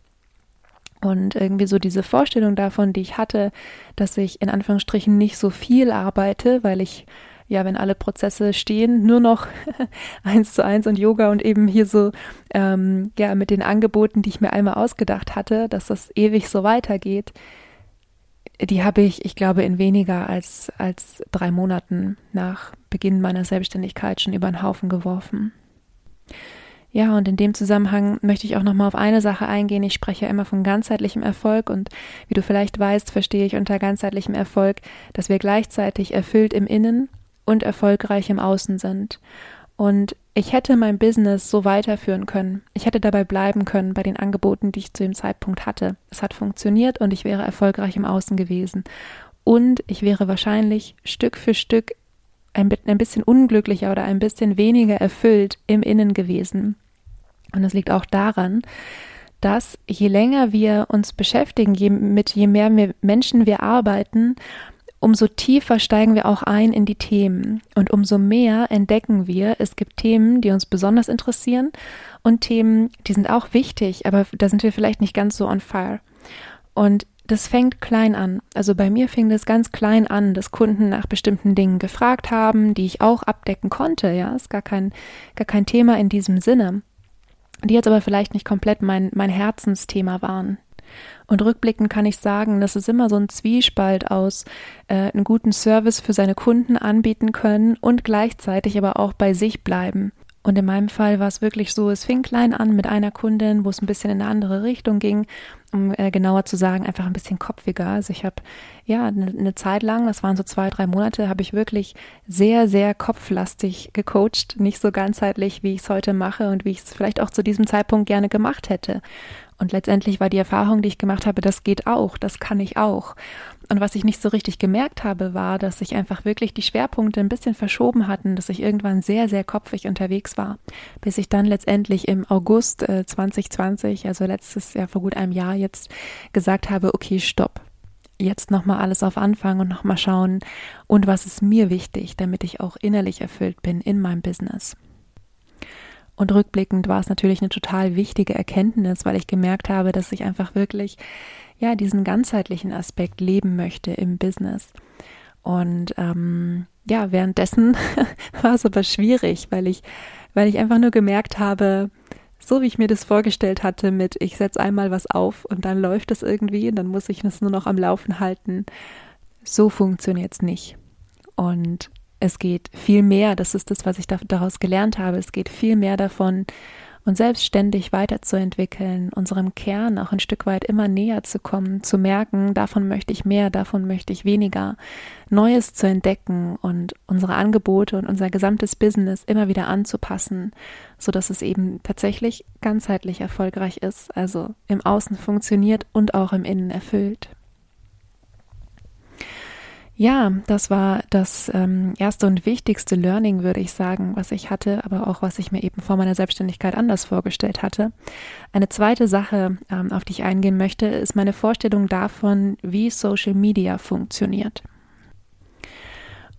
Und 1.04 1.34
irgendwie 1.34 1.66
so 1.66 1.78
diese 1.78 2.02
Vorstellung 2.02 2.56
davon, 2.56 2.92
die 2.92 3.02
ich 3.02 3.18
hatte, 3.18 3.52
dass 3.94 4.16
ich 4.16 4.40
in 4.40 4.48
Anführungsstrichen 4.48 5.16
nicht 5.18 5.36
so 5.36 5.50
viel 5.50 5.90
arbeite, 5.90 6.64
weil 6.64 6.80
ich 6.80 7.06
ja, 7.46 7.66
wenn 7.66 7.76
alle 7.76 7.94
Prozesse 7.94 8.54
stehen, 8.54 9.04
nur 9.04 9.20
noch 9.20 9.46
eins 10.22 10.54
zu 10.54 10.64
eins 10.64 10.86
und 10.86 10.98
Yoga 10.98 11.30
und 11.30 11.44
eben 11.44 11.68
hier 11.68 11.84
so, 11.84 12.10
ähm, 12.54 13.12
ja, 13.18 13.34
mit 13.34 13.50
den 13.50 13.60
Angeboten, 13.60 14.22
die 14.22 14.30
ich 14.30 14.40
mir 14.40 14.54
einmal 14.54 14.74
ausgedacht 14.74 15.36
hatte, 15.36 15.68
dass 15.68 15.86
das 15.86 16.10
ewig 16.16 16.48
so 16.48 16.62
weitergeht, 16.62 17.34
die 18.60 18.82
habe 18.82 19.02
ich, 19.02 19.26
ich 19.26 19.34
glaube, 19.34 19.62
in 19.62 19.78
weniger 19.78 20.28
als, 20.28 20.72
als 20.78 21.22
drei 21.32 21.50
Monaten 21.50 22.16
nach 22.32 22.72
Beginn 22.88 23.20
meiner 23.20 23.44
Selbstständigkeit 23.44 24.20
schon 24.20 24.32
über 24.32 24.50
den 24.50 24.62
Haufen 24.62 24.88
geworfen. 24.88 25.52
Ja, 26.94 27.16
und 27.16 27.26
in 27.26 27.36
dem 27.36 27.54
Zusammenhang 27.54 28.20
möchte 28.22 28.46
ich 28.46 28.56
auch 28.56 28.62
nochmal 28.62 28.86
auf 28.86 28.94
eine 28.94 29.20
Sache 29.20 29.48
eingehen. 29.48 29.82
Ich 29.82 29.94
spreche 29.94 30.26
ja 30.26 30.30
immer 30.30 30.44
von 30.44 30.62
ganzheitlichem 30.62 31.24
Erfolg 31.24 31.68
und 31.68 31.88
wie 32.28 32.34
du 32.34 32.40
vielleicht 32.40 32.78
weißt, 32.78 33.10
verstehe 33.10 33.44
ich 33.44 33.56
unter 33.56 33.80
ganzheitlichem 33.80 34.32
Erfolg, 34.32 34.76
dass 35.12 35.28
wir 35.28 35.40
gleichzeitig 35.40 36.14
erfüllt 36.14 36.54
im 36.54 36.68
Innen 36.68 37.08
und 37.44 37.64
erfolgreich 37.64 38.30
im 38.30 38.38
Außen 38.38 38.78
sind. 38.78 39.18
Und 39.76 40.14
ich 40.34 40.52
hätte 40.52 40.76
mein 40.76 40.98
Business 40.98 41.50
so 41.50 41.64
weiterführen 41.64 42.26
können. 42.26 42.62
Ich 42.74 42.86
hätte 42.86 43.00
dabei 43.00 43.24
bleiben 43.24 43.64
können 43.64 43.92
bei 43.92 44.04
den 44.04 44.16
Angeboten, 44.16 44.70
die 44.70 44.78
ich 44.78 44.94
zu 44.94 45.02
dem 45.02 45.16
Zeitpunkt 45.16 45.66
hatte. 45.66 45.96
Es 46.10 46.22
hat 46.22 46.32
funktioniert 46.32 47.00
und 47.00 47.12
ich 47.12 47.24
wäre 47.24 47.42
erfolgreich 47.42 47.96
im 47.96 48.04
Außen 48.04 48.36
gewesen. 48.36 48.84
Und 49.42 49.82
ich 49.88 50.02
wäre 50.02 50.28
wahrscheinlich 50.28 50.94
Stück 51.02 51.36
für 51.38 51.54
Stück 51.54 51.90
ein, 52.52 52.68
bisschen 52.68 53.24
unglücklicher 53.24 53.90
oder 53.90 54.04
ein 54.04 54.20
bisschen 54.20 54.56
weniger 54.56 54.94
erfüllt 54.94 55.58
im 55.66 55.82
Innen 55.82 56.14
gewesen. 56.14 56.76
Und 57.54 57.62
das 57.62 57.72
liegt 57.72 57.90
auch 57.90 58.04
daran, 58.04 58.62
dass 59.40 59.78
je 59.86 60.08
länger 60.08 60.52
wir 60.52 60.86
uns 60.88 61.12
beschäftigen, 61.12 61.74
je, 61.74 61.90
mit 61.90 62.30
je 62.30 62.46
mehr 62.46 62.74
wir 62.74 62.94
Menschen 63.02 63.46
wir 63.46 63.62
arbeiten, 63.62 64.36
umso 65.00 65.28
tiefer 65.28 65.78
steigen 65.78 66.14
wir 66.14 66.24
auch 66.24 66.42
ein 66.42 66.72
in 66.72 66.86
die 66.86 66.94
Themen 66.94 67.60
und 67.74 67.90
umso 67.90 68.16
mehr 68.16 68.70
entdecken 68.70 69.26
wir, 69.26 69.56
es 69.58 69.76
gibt 69.76 69.98
Themen, 69.98 70.40
die 70.40 70.50
uns 70.50 70.64
besonders 70.64 71.08
interessieren 71.08 71.72
und 72.22 72.40
Themen, 72.40 72.90
die 73.06 73.12
sind 73.12 73.28
auch 73.28 73.48
wichtig, 73.52 74.06
aber 74.06 74.24
da 74.32 74.48
sind 74.48 74.62
wir 74.62 74.72
vielleicht 74.72 75.02
nicht 75.02 75.12
ganz 75.12 75.36
so 75.36 75.46
on 75.46 75.60
fire. 75.60 76.00
Und 76.72 77.06
das 77.26 77.46
fängt 77.46 77.82
klein 77.82 78.14
an. 78.14 78.40
Also 78.54 78.74
bei 78.74 78.88
mir 78.88 79.08
fing 79.08 79.28
das 79.28 79.44
ganz 79.44 79.72
klein 79.72 80.06
an, 80.06 80.32
dass 80.32 80.52
Kunden 80.52 80.88
nach 80.88 81.06
bestimmten 81.06 81.54
Dingen 81.54 81.78
gefragt 81.78 82.30
haben, 82.30 82.72
die 82.72 82.86
ich 82.86 83.02
auch 83.02 83.22
abdecken 83.22 83.68
konnte. 83.68 84.10
Ja, 84.10 84.34
ist 84.34 84.48
gar 84.48 84.62
kein, 84.62 84.92
gar 85.34 85.46
kein 85.46 85.66
Thema 85.66 85.98
in 85.98 86.08
diesem 86.08 86.40
Sinne 86.40 86.82
die 87.64 87.74
jetzt 87.74 87.86
aber 87.86 88.00
vielleicht 88.00 88.34
nicht 88.34 88.44
komplett 88.44 88.82
mein, 88.82 89.10
mein 89.14 89.30
Herzensthema 89.30 90.22
waren. 90.22 90.58
Und 91.26 91.42
rückblickend 91.42 91.88
kann 91.88 92.06
ich 92.06 92.18
sagen, 92.18 92.60
dass 92.60 92.76
es 92.76 92.88
immer 92.88 93.08
so 93.08 93.16
ein 93.16 93.28
Zwiespalt 93.28 94.10
aus 94.10 94.44
äh, 94.88 95.10
einen 95.12 95.24
guten 95.24 95.52
Service 95.52 96.00
für 96.00 96.12
seine 96.12 96.34
Kunden 96.34 96.76
anbieten 96.76 97.32
können 97.32 97.76
und 97.80 98.04
gleichzeitig 98.04 98.76
aber 98.76 98.98
auch 98.98 99.14
bei 99.14 99.32
sich 99.32 99.64
bleiben. 99.64 100.12
Und 100.44 100.58
in 100.58 100.66
meinem 100.66 100.90
Fall 100.90 101.18
war 101.20 101.26
es 101.26 101.40
wirklich 101.40 101.72
so, 101.72 101.88
es 101.88 102.04
fing 102.04 102.20
klein 102.20 102.52
an 102.52 102.76
mit 102.76 102.86
einer 102.86 103.10
Kundin, 103.10 103.64
wo 103.64 103.70
es 103.70 103.80
ein 103.80 103.86
bisschen 103.86 104.10
in 104.10 104.20
eine 104.20 104.30
andere 104.30 104.62
Richtung 104.62 104.98
ging, 104.98 105.26
um 105.72 105.94
äh, 105.96 106.10
genauer 106.10 106.44
zu 106.44 106.58
sagen, 106.58 106.86
einfach 106.86 107.06
ein 107.06 107.14
bisschen 107.14 107.38
kopfiger. 107.38 107.86
Also 107.86 108.10
ich 108.10 108.26
habe 108.26 108.36
ja 108.84 109.06
eine, 109.06 109.28
eine 109.28 109.54
Zeit 109.54 109.82
lang, 109.82 110.06
das 110.06 110.22
waren 110.22 110.36
so 110.36 110.42
zwei, 110.42 110.68
drei 110.68 110.86
Monate, 110.86 111.30
habe 111.30 111.40
ich 111.40 111.54
wirklich 111.54 111.94
sehr, 112.28 112.68
sehr 112.68 112.94
kopflastig 112.94 113.90
gecoacht, 113.94 114.56
nicht 114.60 114.82
so 114.82 114.92
ganzheitlich, 114.92 115.62
wie 115.62 115.72
ich 115.72 115.80
es 115.80 115.88
heute 115.88 116.12
mache 116.12 116.50
und 116.50 116.66
wie 116.66 116.72
ich 116.72 116.80
es 116.80 116.92
vielleicht 116.92 117.20
auch 117.20 117.30
zu 117.30 117.42
diesem 117.42 117.66
Zeitpunkt 117.66 118.06
gerne 118.06 118.28
gemacht 118.28 118.68
hätte. 118.68 119.00
Und 119.58 119.72
letztendlich 119.72 120.18
war 120.18 120.30
die 120.30 120.38
Erfahrung, 120.38 120.82
die 120.82 120.88
ich 120.88 120.98
gemacht 120.98 121.26
habe, 121.26 121.40
das 121.40 121.62
geht 121.62 121.86
auch, 121.86 122.18
das 122.18 122.40
kann 122.40 122.58
ich 122.58 122.76
auch. 122.76 123.14
Und 123.70 123.80
was 123.80 123.94
ich 123.94 124.04
nicht 124.04 124.20
so 124.20 124.28
richtig 124.28 124.58
gemerkt 124.58 125.04
habe, 125.04 125.32
war, 125.32 125.58
dass 125.58 125.78
sich 125.78 125.94
einfach 125.94 126.24
wirklich 126.24 126.52
die 126.54 126.62
Schwerpunkte 126.62 127.20
ein 127.20 127.28
bisschen 127.28 127.54
verschoben 127.54 128.08
hatten, 128.08 128.36
dass 128.36 128.48
ich 128.48 128.60
irgendwann 128.60 129.00
sehr, 129.00 129.28
sehr 129.28 129.44
kopfig 129.44 129.86
unterwegs 129.86 130.36
war, 130.36 130.58
bis 131.00 131.18
ich 131.18 131.28
dann 131.28 131.46
letztendlich 131.46 132.08
im 132.08 132.28
August 132.28 132.88
äh, 132.88 133.06
2020, 133.06 134.06
also 134.06 134.24
letztes 134.24 134.74
Jahr 134.74 134.88
vor 134.88 135.02
gut 135.02 135.16
einem 135.16 135.32
Jahr 135.32 135.54
jetzt, 135.54 135.88
gesagt 136.32 136.70
habe, 136.70 136.92
okay, 136.92 137.20
stopp. 137.20 137.60
Jetzt 138.20 138.50
nochmal 138.50 138.78
alles 138.80 139.02
auf 139.02 139.16
Anfang 139.16 139.60
und 139.60 139.68
nochmal 139.68 139.98
schauen, 139.98 140.40
und 140.86 141.06
was 141.06 141.26
ist 141.26 141.42
mir 141.42 141.70
wichtig, 141.70 142.16
damit 142.16 142.44
ich 142.44 142.60
auch 142.60 142.76
innerlich 142.80 143.20
erfüllt 143.20 143.60
bin 143.62 143.80
in 143.80 144.00
meinem 144.00 144.22
Business. 144.22 144.76
Und 146.16 146.32
rückblickend 146.32 146.86
war 146.86 147.00
es 147.00 147.08
natürlich 147.08 147.40
eine 147.40 147.48
total 147.48 147.96
wichtige 147.96 148.34
Erkenntnis, 148.34 149.04
weil 149.04 149.16
ich 149.16 149.26
gemerkt 149.26 149.68
habe, 149.68 149.92
dass 149.92 150.12
ich 150.12 150.22
einfach 150.22 150.54
wirklich, 150.54 150.96
ja, 151.58 151.74
diesen 151.74 152.04
ganzheitlichen 152.04 152.72
Aspekt 152.72 153.20
leben 153.20 153.56
möchte 153.56 153.92
im 153.92 154.18
Business. 154.18 154.72
Und 155.42 155.94
ähm, 155.98 156.66
ja, 156.88 157.10
währenddessen 157.10 157.76
war 158.42 158.54
es 158.54 158.64
aber 158.64 158.82
schwierig, 158.82 159.48
weil 159.50 159.66
ich, 159.66 159.82
weil 160.34 160.48
ich 160.48 160.58
einfach 160.58 160.78
nur 160.78 160.90
gemerkt 160.90 161.38
habe, 161.38 161.90
so 162.38 162.60
wie 162.60 162.66
ich 162.66 162.78
mir 162.78 162.88
das 162.88 163.04
vorgestellt 163.04 163.62
hatte, 163.62 163.90
mit 163.90 164.16
ich 164.20 164.36
setze 164.36 164.60
einmal 164.60 164.90
was 164.90 165.06
auf 165.06 165.44
und 165.44 165.64
dann 165.64 165.80
läuft 165.80 166.10
es 166.10 166.22
irgendwie 166.22 166.68
und 166.68 166.76
dann 166.76 166.86
muss 166.86 167.08
ich 167.08 167.24
es 167.24 167.40
nur 167.40 167.50
noch 167.50 167.66
am 167.66 167.76
Laufen 167.76 168.20
halten. 168.20 168.66
So 169.42 169.68
funktioniert 169.68 170.34
es 170.34 170.42
nicht. 170.42 170.76
Und 171.36 171.90
es 172.20 172.38
geht 172.38 172.70
viel 172.72 173.02
mehr, 173.02 173.36
das 173.36 173.54
ist 173.54 173.70
das, 173.70 173.84
was 173.86 173.98
ich 173.98 174.06
daraus 174.06 174.60
gelernt 174.60 174.98
habe, 174.98 175.18
es 175.18 175.32
geht 175.32 175.48
viel 175.48 175.76
mehr 175.76 175.96
davon, 175.96 176.46
uns 177.04 177.18
selbstständig 177.18 177.92
weiterzuentwickeln, 177.92 179.10
unserem 179.14 179.54
Kern 179.54 179.98
auch 179.98 180.12
ein 180.12 180.20
Stück 180.20 180.46
weit 180.46 180.64
immer 180.64 180.88
näher 180.88 181.22
zu 181.22 181.38
kommen, 181.38 181.82
zu 181.82 181.98
merken, 181.98 182.54
davon 182.54 182.88
möchte 182.88 183.12
ich 183.12 183.24
mehr, 183.24 183.50
davon 183.50 183.86
möchte 183.86 184.12
ich 184.12 184.24
weniger, 184.24 184.76
Neues 185.28 185.74
zu 185.74 185.86
entdecken 185.86 186.56
und 186.56 186.94
unsere 187.06 187.34
Angebote 187.34 187.98
und 187.98 188.06
unser 188.06 188.30
gesamtes 188.30 188.74
Business 188.74 189.22
immer 189.24 189.48
wieder 189.48 189.68
anzupassen, 189.68 190.52
so 190.98 191.12
dass 191.12 191.28
es 191.28 191.42
eben 191.42 191.80
tatsächlich 191.82 192.46
ganzheitlich 192.62 193.20
erfolgreich 193.20 193.78
ist, 193.78 194.16
also 194.16 194.54
im 194.66 194.80
Außen 194.80 195.16
funktioniert 195.16 195.86
und 195.92 196.14
auch 196.14 196.32
im 196.32 196.44
Innen 196.44 196.70
erfüllt. 196.70 197.28
Ja, 199.96 200.32
das 200.48 200.70
war 200.70 201.04
das 201.10 201.50
ähm, 201.54 201.94
erste 201.98 202.26
und 202.26 202.46
wichtigste 202.46 202.96
Learning, 202.96 203.44
würde 203.44 203.60
ich 203.60 203.72
sagen, 203.72 204.16
was 204.16 204.32
ich 204.32 204.50
hatte, 204.50 204.84
aber 204.84 205.06
auch 205.06 205.22
was 205.22 205.38
ich 205.38 205.52
mir 205.52 205.62
eben 205.62 205.80
vor 205.80 205.96
meiner 205.96 206.16
Selbstständigkeit 206.16 206.76
anders 206.76 207.04
vorgestellt 207.04 207.62
hatte. 207.62 207.92
Eine 208.52 208.68
zweite 208.68 209.06
Sache, 209.06 209.58
ähm, 209.70 209.92
auf 209.92 210.04
die 210.04 210.14
ich 210.14 210.24
eingehen 210.24 210.56
möchte, 210.56 210.86
ist 210.86 211.14
meine 211.14 211.32
Vorstellung 211.32 211.86
davon, 211.86 212.56
wie 212.60 212.90
Social 212.90 213.34
Media 213.34 213.78
funktioniert. 213.78 214.64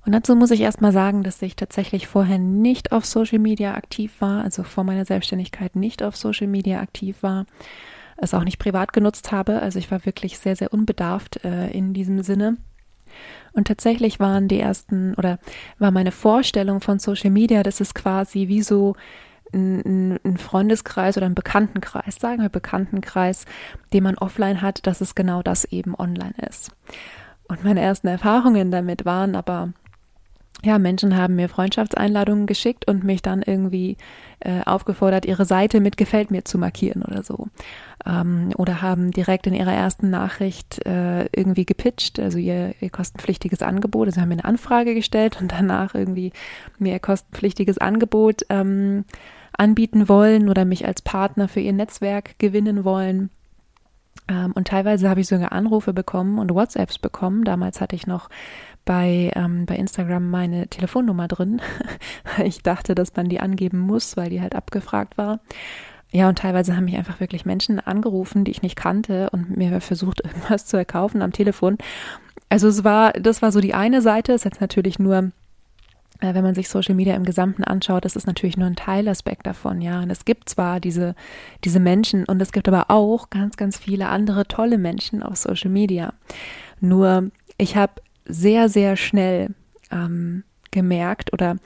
Und 0.05 0.11
dazu 0.11 0.35
muss 0.35 0.51
ich 0.51 0.59
erstmal 0.59 0.91
sagen, 0.91 1.23
dass 1.23 1.41
ich 1.41 1.55
tatsächlich 1.55 2.07
vorher 2.07 2.37
nicht 2.37 2.91
auf 2.91 3.05
Social 3.05 3.39
Media 3.39 3.73
aktiv 3.75 4.11
war, 4.19 4.43
also 4.43 4.63
vor 4.63 4.83
meiner 4.83 5.05
Selbstständigkeit 5.05 5.77
nicht 5.77 6.03
auf 6.03 6.17
Social 6.17 6.47
Media 6.47 6.81
aktiv 6.81 7.23
war, 7.23 7.45
es 8.17 8.33
auch 8.33 8.43
nicht 8.43 8.59
privat 8.59 8.91
genutzt 8.91 9.31
habe. 9.31 9.61
Also 9.61 9.79
ich 9.79 9.89
war 9.91 10.05
wirklich 10.05 10.39
sehr, 10.39 10.57
sehr 10.57 10.73
unbedarft 10.73 11.43
äh, 11.45 11.69
in 11.71 11.93
diesem 11.93 12.21
Sinne 12.21 12.57
und 13.55 13.67
tatsächlich 13.67 14.19
waren 14.19 14.47
die 14.47 14.59
ersten 14.59 15.15
oder 15.15 15.39
war 15.79 15.91
meine 15.91 16.11
Vorstellung 16.11 16.81
von 16.81 16.99
Social 16.99 17.31
Media, 17.31 17.63
das 17.63 17.81
ist 17.81 17.95
quasi 17.95 18.47
wie 18.47 18.61
so 18.61 18.95
ein, 19.53 20.19
ein 20.23 20.37
Freundeskreis 20.37 21.17
oder 21.17 21.25
ein 21.25 21.35
Bekanntenkreis, 21.35 22.15
sagen 22.15 22.41
wir 22.41 22.49
Bekanntenkreis, 22.49 23.45
den 23.93 24.03
man 24.03 24.17
offline 24.17 24.61
hat, 24.61 24.85
dass 24.85 25.01
es 25.01 25.15
genau 25.15 25.41
das 25.41 25.65
eben 25.65 25.95
online 25.95 26.35
ist. 26.49 26.71
Und 27.47 27.63
meine 27.63 27.81
ersten 27.81 28.07
Erfahrungen 28.07 28.71
damit 28.71 29.05
waren 29.05 29.35
aber, 29.35 29.71
ja, 30.63 30.79
Menschen 30.79 31.15
haben 31.15 31.35
mir 31.35 31.49
Freundschaftseinladungen 31.49 32.47
geschickt 32.47 32.87
und 32.87 33.03
mich 33.03 33.21
dann 33.21 33.41
irgendwie 33.43 33.97
äh, 34.39 34.61
aufgefordert, 34.65 35.25
ihre 35.25 35.45
Seite 35.45 35.79
mit 35.79 35.97
Gefällt 35.97 36.31
mir 36.31 36.45
zu 36.45 36.57
markieren 36.57 37.03
oder 37.03 37.23
so. 37.23 37.47
Ähm, 38.05 38.51
oder 38.57 38.81
haben 38.81 39.11
direkt 39.11 39.47
in 39.47 39.53
ihrer 39.53 39.73
ersten 39.73 40.09
Nachricht 40.09 40.85
äh, 40.85 41.25
irgendwie 41.25 41.65
gepitcht, 41.65 42.19
also 42.19 42.37
ihr, 42.37 42.73
ihr 42.79 42.89
kostenpflichtiges 42.89 43.61
Angebot. 43.61 44.07
Also 44.07 44.21
haben 44.21 44.29
mir 44.29 44.35
eine 44.35 44.45
Anfrage 44.45 44.95
gestellt 44.95 45.39
und 45.39 45.51
danach 45.51 45.93
irgendwie 45.93 46.31
mir 46.79 46.93
ihr 46.93 46.99
kostenpflichtiges 46.99 47.77
Angebot 47.77 48.43
ähm, 48.49 49.05
anbieten 49.57 50.09
wollen 50.09 50.49
oder 50.49 50.65
mich 50.65 50.85
als 50.85 51.01
Partner 51.01 51.47
für 51.47 51.59
ihr 51.59 51.73
Netzwerk 51.73 52.39
gewinnen 52.39 52.83
wollen. 52.83 53.29
Ähm, 54.27 54.51
und 54.53 54.67
teilweise 54.67 55.09
habe 55.09 55.21
ich 55.21 55.27
sogar 55.27 55.51
Anrufe 55.51 55.93
bekommen 55.93 56.39
und 56.39 56.53
WhatsApps 56.53 56.97
bekommen. 56.97 57.43
Damals 57.43 57.81
hatte 57.81 57.95
ich 57.95 58.07
noch 58.07 58.29
bei, 58.85 59.31
ähm, 59.35 59.65
bei 59.65 59.75
Instagram 59.75 60.29
meine 60.29 60.67
Telefonnummer 60.67 61.27
drin. 61.27 61.61
ich 62.43 62.61
dachte, 62.63 62.95
dass 62.95 63.15
man 63.15 63.27
die 63.27 63.39
angeben 63.39 63.79
muss, 63.79 64.15
weil 64.15 64.29
die 64.29 64.41
halt 64.41 64.55
abgefragt 64.55 65.17
war. 65.17 65.39
Ja, 66.11 66.29
und 66.29 66.37
teilweise 66.37 66.75
haben 66.75 66.85
mich 66.85 66.95
einfach 66.95 67.19
wirklich 67.19 67.45
Menschen 67.45 67.79
angerufen, 67.79 68.45
die 68.45 68.51
ich 68.51 68.61
nicht 68.61 68.77
kannte 68.77 69.29
und 69.31 69.57
mir 69.57 69.81
versucht, 69.81 70.21
irgendwas 70.23 70.65
zu 70.65 70.77
erkaufen 70.77 71.21
am 71.21 71.33
Telefon. 71.33 71.77
Also 72.47 72.67
es 72.67 72.83
war, 72.83 73.11
das 73.13 73.41
war 73.41 73.51
so 73.51 73.59
die 73.59 73.73
eine 73.73 74.01
Seite, 74.01 74.33
ist 74.33 74.45
jetzt 74.45 74.61
natürlich 74.61 74.99
nur 74.99 75.31
äh, 76.21 76.33
wenn 76.33 76.43
man 76.43 76.55
sich 76.55 76.69
Social 76.69 76.95
Media 76.95 77.15
im 77.15 77.25
Gesamten 77.25 77.63
anschaut, 77.63 78.05
das 78.05 78.15
ist 78.15 78.27
natürlich 78.27 78.55
nur 78.57 78.67
ein 78.67 78.75
Teilaspekt 78.75 79.45
davon, 79.45 79.81
ja. 79.81 80.01
Und 80.01 80.09
es 80.09 80.25
gibt 80.25 80.47
zwar 80.47 80.79
diese, 80.79 81.15
diese 81.63 81.79
Menschen 81.79 82.23
und 82.25 82.41
es 82.41 82.51
gibt 82.51 82.67
aber 82.67 82.85
auch 82.89 83.29
ganz, 83.29 83.57
ganz 83.57 83.77
viele 83.77 84.07
andere 84.07 84.47
tolle 84.47 84.77
Menschen 84.77 85.23
auf 85.23 85.35
Social 85.35 85.69
Media. 85.71 86.13
Nur 86.79 87.31
ich 87.57 87.75
habe 87.75 87.93
sehr, 88.25 88.69
sehr 88.69 88.95
schnell 88.95 89.53
ähm, 89.91 90.43
gemerkt 90.71 91.33
oder 91.33 91.57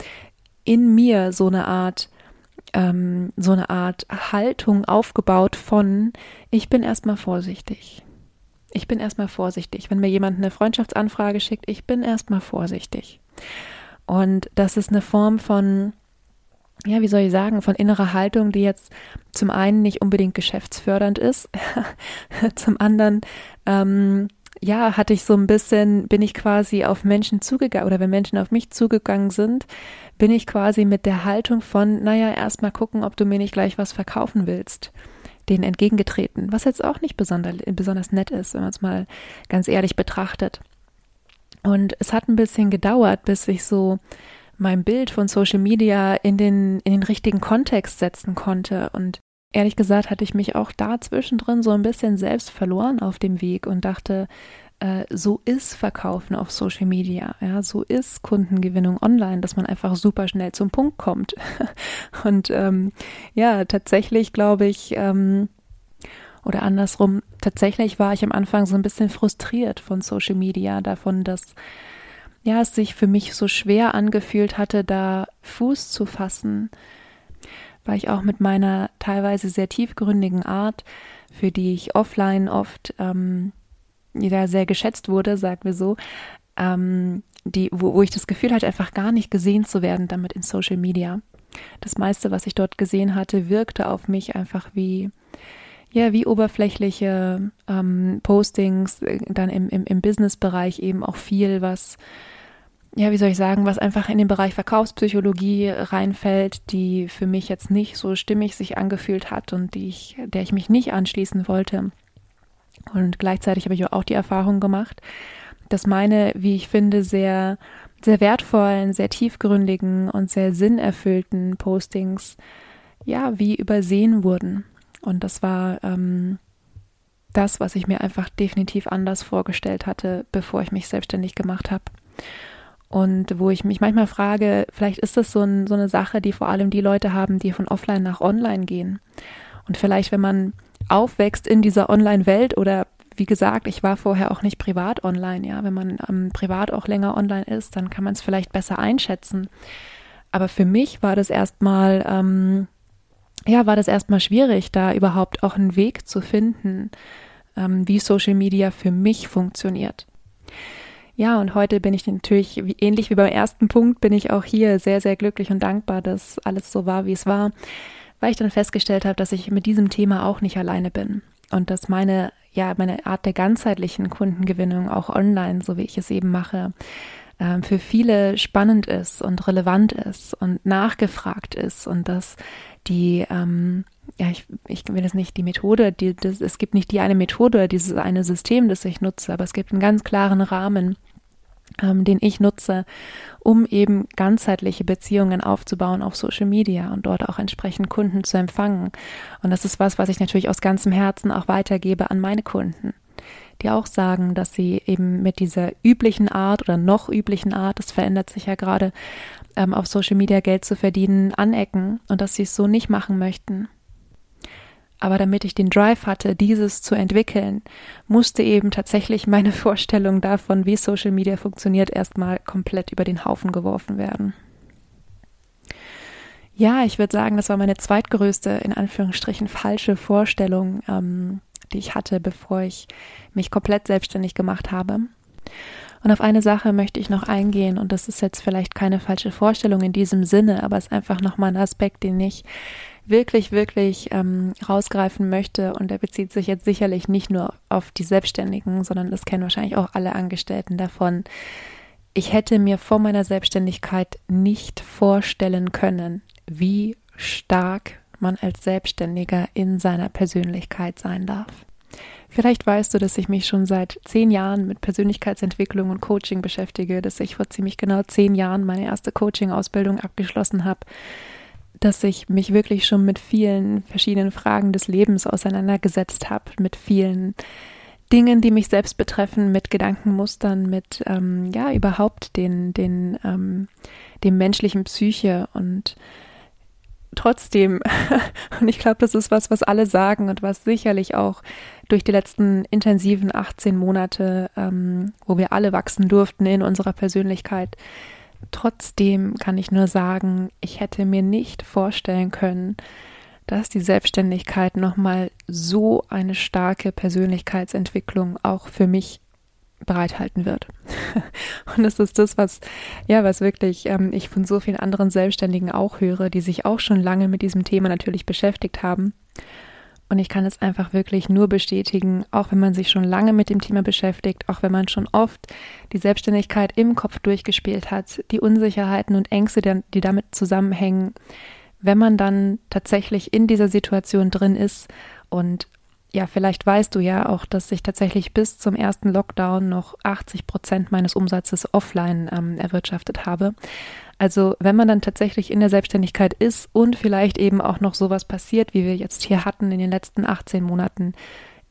in 0.63 0.93
mir 0.93 1.31
so 1.31 1.47
eine 1.47 1.67
Art 1.67 2.09
ähm, 2.73 3.33
so 3.35 3.51
eine 3.53 3.69
Art 3.69 4.05
Haltung 4.09 4.85
aufgebaut 4.85 5.55
von 5.55 6.13
ich 6.51 6.69
bin 6.69 6.83
erstmal 6.83 7.17
vorsichtig. 7.17 8.03
Ich 8.71 8.87
bin 8.87 8.99
erstmal 8.99 9.27
vorsichtig. 9.27 9.89
Wenn 9.89 9.99
mir 9.99 10.09
jemand 10.09 10.37
eine 10.37 10.51
Freundschaftsanfrage 10.51 11.39
schickt, 11.39 11.67
ich 11.67 11.85
bin 11.85 12.03
erstmal 12.03 12.41
vorsichtig. 12.41 13.19
Und 14.05 14.51
das 14.53 14.77
ist 14.77 14.89
eine 14.89 15.01
Form 15.01 15.39
von 15.39 15.93
ja, 16.85 17.01
wie 17.01 17.07
soll 17.07 17.21
ich 17.21 17.31
sagen, 17.31 17.61
von 17.61 17.75
innerer 17.75 18.13
Haltung, 18.13 18.51
die 18.51 18.61
jetzt 18.61 18.91
zum 19.33 19.49
einen 19.49 19.81
nicht 19.81 20.01
unbedingt 20.01 20.33
geschäftsfördernd 20.33 21.19
ist, 21.19 21.49
zum 22.55 22.79
anderen, 22.79 23.21
ähm, 23.65 24.29
ja, 24.61 24.97
hatte 24.97 25.13
ich 25.13 25.23
so 25.23 25.35
ein 25.35 25.47
bisschen, 25.47 26.07
bin 26.07 26.21
ich 26.21 26.33
quasi 26.33 26.83
auf 26.83 27.03
Menschen 27.03 27.41
zugegangen 27.41 27.87
oder 27.87 27.99
wenn 27.99 28.09
Menschen 28.09 28.37
auf 28.37 28.51
mich 28.51 28.71
zugegangen 28.71 29.29
sind, 29.29 29.65
bin 30.17 30.31
ich 30.31 30.45
quasi 30.45 30.85
mit 30.85 31.05
der 31.05 31.23
Haltung 31.23 31.61
von, 31.61 32.03
naja, 32.03 32.33
erstmal 32.33 32.71
gucken, 32.71 33.03
ob 33.03 33.15
du 33.15 33.25
mir 33.25 33.39
nicht 33.39 33.53
gleich 33.53 33.77
was 33.77 33.93
verkaufen 33.93 34.47
willst, 34.47 34.91
denen 35.47 35.63
entgegengetreten, 35.63 36.51
was 36.51 36.65
jetzt 36.65 36.83
auch 36.83 36.99
nicht 37.01 37.15
besonders, 37.15 37.55
besonders 37.65 38.11
nett 38.11 38.31
ist, 38.31 38.53
wenn 38.53 38.61
man 38.61 38.69
es 38.69 38.81
mal 38.81 39.07
ganz 39.47 39.67
ehrlich 39.67 39.95
betrachtet. 39.95 40.59
Und 41.63 41.95
es 41.99 42.13
hat 42.13 42.27
ein 42.27 42.35
bisschen 42.35 42.69
gedauert, 42.69 43.25
bis 43.25 43.47
ich 43.47 43.63
so 43.63 43.99
mein 44.57 44.83
Bild 44.83 45.09
von 45.09 45.27
Social 45.27 45.59
Media 45.59 46.15
in 46.15 46.37
den, 46.37 46.79
in 46.81 46.91
den 46.91 47.03
richtigen 47.03 47.39
Kontext 47.39 47.99
setzen 47.99 48.35
konnte. 48.35 48.89
Und 48.91 49.19
ehrlich 49.51 49.75
gesagt 49.75 50.10
hatte 50.10 50.24
ich 50.24 50.34
mich 50.34 50.56
auch 50.56 50.72
da 50.72 51.01
zwischendrin 51.01 51.63
so 51.63 51.72
ein 51.72 51.82
bisschen 51.82 52.18
selbst 52.18 52.50
verloren 52.50 53.00
auf 53.00 53.20
dem 53.20 53.41
Weg 53.41 53.68
und 53.68 53.86
dachte, 53.86 54.27
äh, 54.79 55.06
so 55.10 55.41
ist 55.46 55.75
Verkaufen 55.75 56.36
auf 56.36 56.51
Social 56.51 56.86
Media, 56.86 57.36
ja, 57.41 57.62
so 57.63 57.84
ist 57.84 58.22
Kundengewinnung 58.22 59.01
online, 59.01 59.41
dass 59.41 59.56
man 59.56 59.65
einfach 59.65 59.96
super 59.96 60.27
schnell 60.27 60.51
zum 60.51 60.70
Punkt 60.70 60.98
kommt. 60.98 61.36
und 62.24 62.50
ähm, 62.50 62.91
ja, 63.34 63.65
tatsächlich 63.65 64.34
glaube 64.34 64.65
ich, 64.65 64.94
ähm, 64.96 65.50
oder 66.46 66.62
andersrum, 66.62 67.22
tatsächlich 67.41 68.00
war 68.00 68.13
ich 68.13 68.24
am 68.24 68.32
Anfang 68.32 68.65
so 68.65 68.75
ein 68.75 68.82
bisschen 68.82 69.10
frustriert 69.10 69.79
von 69.79 70.01
Social 70.01 70.36
Media, 70.36 70.79
davon, 70.79 71.24
dass 71.24 71.56
ja, 72.44 72.62
es 72.62 72.74
sich 72.74 72.96
für 72.96 73.08
mich 73.08 73.34
so 73.36 73.50
schwer 73.50 73.94
angefühlt 73.94 74.58
hatte, 74.58 74.86
da 74.86 75.27
Fuß 75.41 75.91
zu 75.91 76.06
fassen, 76.06 76.70
weil 77.86 77.98
ich 77.98 78.09
auch 78.09 78.21
mit 78.21 78.39
meiner 78.39 78.89
teilweise 79.00 79.50
sehr 79.50 79.69
tiefgründigen 79.69 80.43
Art, 80.43 80.83
für 81.31 81.51
die 81.51 81.74
ich 81.74 81.95
offline 81.95 82.50
oft 82.50 82.93
ähm, 83.00 83.51
ja, 84.13 84.48
sehr 84.48 84.65
geschätzt 84.65 85.09
wurde, 85.09 85.38
sagen 85.38 85.62
wir 85.63 85.74
so, 85.74 85.95
ähm, 86.57 87.24
die, 87.45 87.69
wo, 87.71 87.93
wo 87.93 88.01
ich 88.01 88.09
das 88.09 88.27
Gefühl 88.27 88.51
hatte, 88.51 88.67
einfach 88.67 88.91
gar 88.91 89.12
nicht 89.12 89.31
gesehen 89.31 89.65
zu 89.65 89.81
werden 89.81 90.07
damit 90.07 90.33
in 90.33 90.41
Social 90.41 90.77
Media. 90.77 91.21
Das 91.81 91.98
meiste, 91.98 92.31
was 92.31 92.45
ich 92.48 92.55
dort 92.55 92.77
gesehen 92.77 93.15
hatte, 93.15 93.50
wirkte 93.50 93.89
auf 93.89 94.07
mich 94.07 94.36
einfach 94.36 94.69
wie 94.74 95.09
ja, 95.91 96.13
wie 96.13 96.25
oberflächliche 96.27 97.51
ähm, 97.67 98.19
Postings, 98.21 99.01
äh, 99.01 99.19
dann 99.27 99.50
im, 99.50 99.69
im, 99.69 99.86
im 99.86 100.01
Business-Bereich 100.01 100.79
eben 100.79 101.03
auch 101.03 101.15
viel, 101.15 101.62
was, 101.62 101.98
ja, 102.96 103.12
wie 103.12 103.17
soll 103.17 103.29
ich 103.29 103.38
sagen, 103.38 103.65
was 103.65 103.77
einfach 103.77 104.10
in 104.10 104.17
den 104.17 104.27
Bereich 104.27 104.53
Verkaufspsychologie 104.53 105.69
reinfällt, 105.69 106.72
die 106.72 107.08
für 107.08 107.27
mich 107.27 107.48
jetzt 107.48 107.69
nicht 107.69 107.98
so 107.98 108.15
stimmig 108.15 108.55
sich 108.55 108.77
angefühlt 108.77 109.31
hat 109.31 109.53
und 109.53 109.75
die 109.75 109.88
ich, 109.88 110.17
der 110.25 110.41
ich 110.41 110.51
mich 110.51 110.69
nicht 110.69 110.91
anschließen 110.91 111.48
wollte. 111.48 111.91
Und 112.93 113.19
gleichzeitig 113.19 113.65
habe 113.65 113.75
ich 113.75 113.91
auch 113.91 114.03
die 114.03 114.13
Erfahrung 114.13 114.60
gemacht, 114.60 115.01
dass 115.69 115.86
meine, 115.86 116.31
wie 116.36 116.55
ich 116.55 116.67
finde, 116.67 117.03
sehr, 117.03 117.58
sehr 118.03 118.19
wertvollen, 118.19 118.93
sehr 118.93 119.10
tiefgründigen 119.10 120.10
und 120.10 120.31
sehr 120.31 120.53
sinnerfüllten 120.53 121.58
Postings, 121.58 122.38
ja, 123.05 123.38
wie 123.38 123.55
übersehen 123.55 124.24
wurden. 124.24 124.65
Und 125.01 125.24
das 125.24 125.43
war 125.43 125.84
ähm, 125.84 126.39
das, 127.34 127.60
was 127.60 127.75
ich 127.75 127.88
mir 127.88 128.01
einfach 128.01 128.29
definitiv 128.29 128.88
anders 128.88 129.22
vorgestellt 129.22 129.86
hatte, 129.86 130.25
bevor 130.31 130.62
ich 130.62 130.72
mich 130.72 130.88
selbstständig 130.88 131.36
gemacht 131.36 131.69
habe. 131.69 131.84
Und 132.89 133.39
wo 133.39 133.50
ich 133.50 133.63
mich 133.63 133.81
manchmal 133.81 134.08
frage, 134.08 134.65
vielleicht 134.72 135.00
ist 135.00 135.15
das 135.15 135.31
so, 135.31 135.41
ein, 135.41 135.67
so 135.67 135.75
eine 135.75 135.89
Sache, 135.89 136.22
die 136.22 136.34
vor 136.34 136.50
allem 136.50 136.69
die 136.72 136.81
Leute 136.81 137.13
haben, 137.13 137.39
die 137.39 137.51
von 137.51 137.67
offline 137.67 138.03
nach 138.03 138.19
online 138.19 138.65
gehen. 138.65 139.00
Und 139.67 139.77
vielleicht, 139.77 140.12
wenn 140.12 140.22
man 140.22 140.53
aufwächst 140.88 141.48
in 141.48 141.62
dieser 141.62 141.89
Online-Welt 141.89 142.58
oder 142.58 142.88
wie 143.15 143.27
gesagt, 143.27 143.67
ich 143.67 143.84
war 143.84 143.96
vorher 143.96 144.31
auch 144.31 144.41
nicht 144.41 144.58
privat 144.58 145.03
online, 145.03 145.48
ja, 145.48 145.63
wenn 145.63 145.74
man 145.74 145.98
ähm, 146.08 146.31
privat 146.34 146.72
auch 146.72 146.88
länger 146.88 147.15
online 147.15 147.43
ist, 147.43 147.75
dann 147.75 147.89
kann 147.89 148.03
man 148.03 148.13
es 148.13 148.22
vielleicht 148.22 148.51
besser 148.51 148.79
einschätzen. 148.79 149.50
Aber 150.31 150.48
für 150.48 150.65
mich 150.65 151.03
war 151.03 151.15
das 151.15 151.29
erstmal 151.29 152.03
ähm, 152.08 152.67
ja, 153.48 153.65
war 153.65 153.75
das 153.75 153.88
erstmal 153.88 154.19
schwierig, 154.19 154.72
da 154.72 154.93
überhaupt 154.93 155.43
auch 155.43 155.55
einen 155.55 155.75
Weg 155.75 156.08
zu 156.08 156.22
finden, 156.22 156.91
ähm, 157.55 157.88
wie 157.88 158.00
Social 158.00 158.34
Media 158.34 158.72
für 158.72 158.91
mich 158.91 159.27
funktioniert. 159.27 160.08
Ja, 161.19 161.41
und 161.41 161.53
heute 161.53 161.81
bin 161.81 161.93
ich 161.93 162.07
natürlich, 162.07 162.61
wie, 162.63 162.77
ähnlich 162.79 163.09
wie 163.09 163.15
beim 163.15 163.27
ersten 163.27 163.67
Punkt, 163.67 163.99
bin 163.99 164.13
ich 164.13 164.31
auch 164.31 164.45
hier 164.45 164.79
sehr, 164.79 165.01
sehr 165.01 165.17
glücklich 165.17 165.51
und 165.51 165.61
dankbar, 165.61 166.01
dass 166.01 166.39
alles 166.45 166.71
so 166.71 166.85
war, 166.85 167.05
wie 167.05 167.11
es 167.11 167.25
war, 167.25 167.51
weil 168.21 168.31
ich 168.31 168.38
dann 168.38 168.49
festgestellt 168.49 169.03
habe, 169.03 169.17
dass 169.17 169.33
ich 169.33 169.51
mit 169.51 169.65
diesem 169.65 169.89
Thema 169.89 170.23
auch 170.25 170.39
nicht 170.39 170.55
alleine 170.55 170.91
bin 170.91 171.21
und 171.51 171.71
dass 171.71 171.89
meine, 171.89 172.31
ja, 172.53 172.73
meine 172.77 173.05
Art 173.05 173.25
der 173.25 173.33
ganzheitlichen 173.33 174.09
Kundengewinnung 174.09 174.88
auch 174.88 175.09
online, 175.09 175.61
so 175.61 175.75
wie 175.75 175.81
ich 175.81 175.97
es 175.97 176.09
eben 176.09 176.31
mache, 176.31 176.71
ähm, 177.41 177.63
für 177.63 177.79
viele 177.79 178.38
spannend 178.38 178.85
ist 178.85 179.21
und 179.21 179.45
relevant 179.45 179.91
ist 179.91 180.33
und 180.35 180.65
nachgefragt 180.65 181.53
ist 181.53 181.85
und 181.85 182.07
dass 182.07 182.38
die, 182.88 183.25
ähm, 183.29 183.83
ja, 184.17 184.29
ich, 184.29 184.45
ich 184.67 184.83
will 184.88 185.01
das 185.01 185.13
nicht 185.13 185.35
die 185.35 185.43
Methode, 185.43 185.91
die, 185.91 186.15
das, 186.15 186.39
es 186.39 186.59
gibt 186.59 186.73
nicht 186.73 186.91
die 186.91 187.01
eine 187.01 187.15
Methode, 187.15 187.67
dieses 187.67 187.97
eine 187.97 188.23
System, 188.23 188.69
das 188.69 188.85
ich 188.85 189.01
nutze, 189.01 189.33
aber 189.33 189.43
es 189.43 189.51
gibt 189.51 189.73
einen 189.73 189.81
ganz 189.81 190.05
klaren 190.05 190.39
Rahmen, 190.39 190.95
ähm, 191.81 192.03
den 192.03 192.17
ich 192.21 192.39
nutze, 192.39 192.86
um 193.39 193.65
eben 193.65 194.07
ganzheitliche 194.15 194.83
Beziehungen 194.83 195.41
aufzubauen 195.41 196.01
auf 196.01 196.15
Social 196.15 196.48
Media 196.48 196.91
und 196.93 197.05
dort 197.05 197.27
auch 197.27 197.39
entsprechend 197.39 197.89
Kunden 197.89 198.24
zu 198.24 198.38
empfangen. 198.38 198.91
Und 199.41 199.50
das 199.50 199.65
ist 199.65 199.79
was, 199.79 199.98
was 199.98 200.09
ich 200.09 200.19
natürlich 200.19 200.50
aus 200.50 200.62
ganzem 200.62 200.91
Herzen 200.91 201.31
auch 201.31 201.48
weitergebe 201.48 202.12
an 202.12 202.19
meine 202.19 202.43
Kunden 202.43 202.93
die 203.62 203.69
auch 203.69 203.86
sagen, 203.86 204.36
dass 204.36 204.53
sie 204.53 204.81
eben 204.86 205.21
mit 205.21 205.39
dieser 205.39 205.71
üblichen 205.83 206.29
Art 206.29 206.62
oder 206.62 206.77
noch 206.77 207.09
üblichen 207.09 207.53
Art, 207.53 207.79
das 207.79 207.91
verändert 207.91 208.29
sich 208.29 208.45
ja 208.45 208.55
gerade, 208.55 208.93
ähm, 209.55 209.74
auf 209.74 209.88
Social 209.88 210.15
Media 210.15 210.39
Geld 210.39 210.63
zu 210.65 210.75
verdienen, 210.75 211.33
anecken 211.33 212.00
und 212.07 212.21
dass 212.21 212.36
sie 212.36 212.43
es 212.43 212.55
so 212.55 212.67
nicht 212.67 212.89
machen 212.89 213.19
möchten. 213.19 213.67
Aber 215.00 215.18
damit 215.18 215.46
ich 215.46 215.56
den 215.56 215.70
Drive 215.70 216.06
hatte, 216.06 216.36
dieses 216.36 216.82
zu 216.82 216.94
entwickeln, 216.94 217.62
musste 218.08 218.44
eben 218.44 218.72
tatsächlich 218.72 219.27
meine 219.27 219.51
Vorstellung 219.53 220.22
davon, 220.22 220.65
wie 220.65 220.75
Social 220.75 221.12
Media 221.12 221.38
funktioniert, 221.38 221.89
erstmal 221.89 222.39
komplett 222.39 222.91
über 222.91 223.03
den 223.03 223.25
Haufen 223.25 223.51
geworfen 223.51 223.98
werden. 223.98 224.34
Ja, 226.53 226.84
ich 226.84 227.00
würde 227.00 227.15
sagen, 227.15 227.38
das 227.38 227.48
war 227.48 227.56
meine 227.56 227.77
zweitgrößte, 227.77 228.50
in 228.50 228.74
Anführungsstrichen, 228.74 229.48
falsche 229.48 229.96
Vorstellung 229.96 230.82
ähm, 230.89 231.39
die 231.74 231.77
ich 231.77 231.96
hatte, 231.96 232.20
bevor 232.20 232.62
ich 232.62 232.88
mich 233.34 233.51
komplett 233.51 233.88
selbstständig 233.88 234.34
gemacht 234.34 234.72
habe. 234.72 235.00
Und 236.01 236.12
auf 236.12 236.22
eine 236.22 236.41
Sache 236.41 236.72
möchte 236.72 237.00
ich 237.00 237.10
noch 237.10 237.24
eingehen 237.24 237.77
und 237.77 237.91
das 237.91 238.08
ist 238.08 238.22
jetzt 238.22 238.41
vielleicht 238.41 238.74
keine 238.74 239.00
falsche 239.00 239.32
Vorstellung 239.32 239.82
in 239.82 239.91
diesem 239.91 240.24
Sinne, 240.24 240.63
aber 240.63 240.77
es 240.77 240.86
ist 240.86 240.91
einfach 240.94 241.20
nochmal 241.20 241.50
ein 241.50 241.58
Aspekt, 241.58 242.03
den 242.03 242.20
ich 242.20 242.44
wirklich, 243.09 243.51
wirklich 243.51 244.09
ähm, 244.11 244.53
rausgreifen 244.67 245.29
möchte 245.29 245.73
und 245.73 245.89
der 245.91 245.97
bezieht 245.97 246.31
sich 246.31 246.47
jetzt 246.47 246.65
sicherlich 246.65 247.07
nicht 247.07 247.29
nur 247.29 247.53
auf 247.69 247.91
die 247.91 248.03
Selbstständigen, 248.03 248.83
sondern 248.83 249.11
das 249.11 249.25
kennen 249.25 249.43
wahrscheinlich 249.43 249.75
auch 249.75 249.89
alle 249.93 250.15
Angestellten 250.15 250.77
davon. 250.77 251.23
Ich 252.13 252.33
hätte 252.33 252.59
mir 252.59 252.77
vor 252.77 252.99
meiner 252.99 253.23
Selbstständigkeit 253.23 254.19
nicht 254.27 254.79
vorstellen 254.79 255.71
können, 255.71 256.21
wie 256.47 256.97
stark 257.15 257.99
man 258.19 258.37
als 258.41 258.63
Selbstständiger 258.63 259.47
in 259.53 259.79
seiner 259.79 260.09
Persönlichkeit 260.09 260.99
sein 260.99 261.25
darf. 261.25 261.65
Vielleicht 262.29 262.67
weißt 262.67 262.93
du, 262.93 262.99
dass 262.99 263.17
ich 263.17 263.27
mich 263.27 263.47
schon 263.47 263.65
seit 263.65 263.99
zehn 264.05 264.29
Jahren 264.29 264.67
mit 264.67 264.81
Persönlichkeitsentwicklung 264.81 265.89
und 265.89 265.99
Coaching 265.99 266.41
beschäftige, 266.41 267.01
dass 267.01 267.19
ich 267.19 267.35
vor 267.35 267.49
ziemlich 267.49 267.77
genau 267.77 268.03
zehn 268.03 268.35
Jahren 268.35 268.65
meine 268.65 268.85
erste 268.85 269.11
Coaching-Ausbildung 269.11 269.99
abgeschlossen 269.99 270.63
habe, 270.63 270.81
dass 271.79 272.03
ich 272.03 272.29
mich 272.29 272.53
wirklich 272.53 272.86
schon 272.86 273.05
mit 273.05 273.19
vielen 273.19 273.83
verschiedenen 273.83 274.31
Fragen 274.31 274.71
des 274.71 274.88
Lebens 274.88 275.27
auseinandergesetzt 275.27 276.29
habe, 276.29 276.51
mit 276.59 276.75
vielen 276.75 277.36
Dingen, 278.12 278.41
die 278.41 278.51
mich 278.51 278.67
selbst 278.67 278.98
betreffen, 278.98 279.51
mit 279.51 279.69
Gedankenmustern, 279.69 280.63
mit 280.63 281.03
ähm, 281.05 281.51
ja 281.53 281.71
überhaupt 281.71 282.36
den 282.38 282.74
den 282.74 283.19
ähm, 283.24 283.67
dem 284.24 284.38
menschlichen 284.38 284.83
Psyche. 284.83 285.48
Und 285.53 285.95
trotzdem, 287.15 287.81
und 288.62 288.67
ich 288.67 288.79
glaube, 288.79 288.98
das 289.00 289.15
ist 289.15 289.31
was, 289.31 289.51
was 289.51 289.63
alle 289.63 289.86
sagen 289.86 290.29
und 290.29 290.41
was 290.41 290.63
sicherlich 290.63 291.15
auch 291.15 291.43
durch 291.88 292.03
die 292.03 292.12
letzten 292.12 292.65
intensiven 292.65 293.33
18 293.33 293.75
Monate, 293.75 294.50
ähm, 294.55 295.13
wo 295.25 295.38
wir 295.38 295.53
alle 295.53 295.71
wachsen 295.71 296.07
durften 296.07 296.45
in 296.45 296.62
unserer 296.62 296.93
Persönlichkeit, 296.93 297.75
trotzdem 298.51 299.36
kann 299.36 299.58
ich 299.58 299.72
nur 299.72 299.88
sagen, 299.88 300.50
ich 300.62 300.79
hätte 300.79 301.05
mir 301.05 301.22
nicht 301.22 301.62
vorstellen 301.63 302.31
können, 302.31 302.77
dass 303.48 303.69
die 303.69 303.79
Selbstständigkeit 303.79 304.77
nochmal 304.77 305.31
so 305.48 306.03
eine 306.10 306.36
starke 306.36 306.91
Persönlichkeitsentwicklung 306.91 308.38
auch 308.43 308.67
für 308.67 308.86
mich 308.86 309.22
bereithalten 309.86 310.46
wird. 310.46 310.67
Und 311.75 311.84
das 311.84 312.00
ist 312.00 312.19
das, 312.19 312.38
was, 312.38 312.60
ja, 313.08 313.24
was 313.24 313.41
wirklich 313.41 313.86
ähm, 313.88 314.12
ich 314.13 314.29
von 314.29 314.43
so 314.46 314.60
vielen 314.60 314.77
anderen 314.77 315.10
Selbstständigen 315.10 315.72
auch 315.72 316.00
höre, 316.00 316.29
die 316.29 316.41
sich 316.41 316.65
auch 316.65 316.79
schon 316.79 317.01
lange 317.01 317.27
mit 317.27 317.41
diesem 317.41 317.63
Thema 317.63 317.89
natürlich 317.89 318.25
beschäftigt 318.25 318.84
haben. 318.84 319.13
Und 320.09 320.17
ich 320.17 320.27
kann 320.27 320.45
es 320.45 320.59
einfach 320.61 320.91
wirklich 320.91 321.29
nur 321.29 321.47
bestätigen, 321.47 322.25
auch 322.31 322.51
wenn 322.51 322.59
man 322.59 322.73
sich 322.73 322.89
schon 322.89 323.03
lange 323.03 323.31
mit 323.31 323.49
dem 323.49 323.61
Thema 323.61 323.83
beschäftigt, 323.83 324.49
auch 324.49 324.63
wenn 324.63 324.71
man 324.71 324.87
schon 324.87 325.07
oft 325.11 325.53
die 325.93 325.99
Selbstständigkeit 325.99 326.73
im 326.75 326.95
Kopf 326.95 327.19
durchgespielt 327.19 327.91
hat, 327.91 328.23
die 328.31 328.39
Unsicherheiten 328.39 329.15
und 329.15 329.31
Ängste, 329.31 329.83
die 329.93 330.01
damit 330.01 330.25
zusammenhängen, 330.31 331.13
wenn 331.79 331.99
man 331.99 332.17
dann 332.17 332.57
tatsächlich 332.71 333.33
in 333.33 333.45
dieser 333.45 333.67
Situation 333.67 334.31
drin 334.31 334.55
ist 334.55 334.87
und 335.29 335.67
ja, 336.11 336.25
vielleicht 336.25 336.65
weißt 336.65 336.95
du 336.95 336.99
ja 336.99 337.29
auch, 337.29 337.45
dass 337.45 337.71
ich 337.71 337.83
tatsächlich 337.83 338.33
bis 338.33 338.57
zum 338.57 338.75
ersten 338.75 339.13
Lockdown 339.13 339.69
noch 339.69 339.95
80 340.03 340.47
Prozent 340.47 340.91
meines 340.91 341.15
Umsatzes 341.15 341.71
offline 341.71 342.29
ähm, 342.35 342.57
erwirtschaftet 342.57 343.27
habe. 343.27 343.53
Also 344.19 344.55
wenn 344.59 344.75
man 344.75 344.89
dann 344.89 345.01
tatsächlich 345.01 345.49
in 345.49 345.61
der 345.61 345.69
Selbstständigkeit 345.69 346.33
ist 346.33 346.69
und 346.73 346.97
vielleicht 346.97 347.38
eben 347.38 347.61
auch 347.61 347.79
noch 347.79 347.95
sowas 347.95 348.25
passiert, 348.25 348.73
wie 348.73 348.83
wir 348.83 348.95
jetzt 348.95 349.23
hier 349.23 349.45
hatten 349.45 349.71
in 349.71 349.79
den 349.79 349.89
letzten 349.89 350.25
18 350.25 350.61
Monaten, 350.61 351.13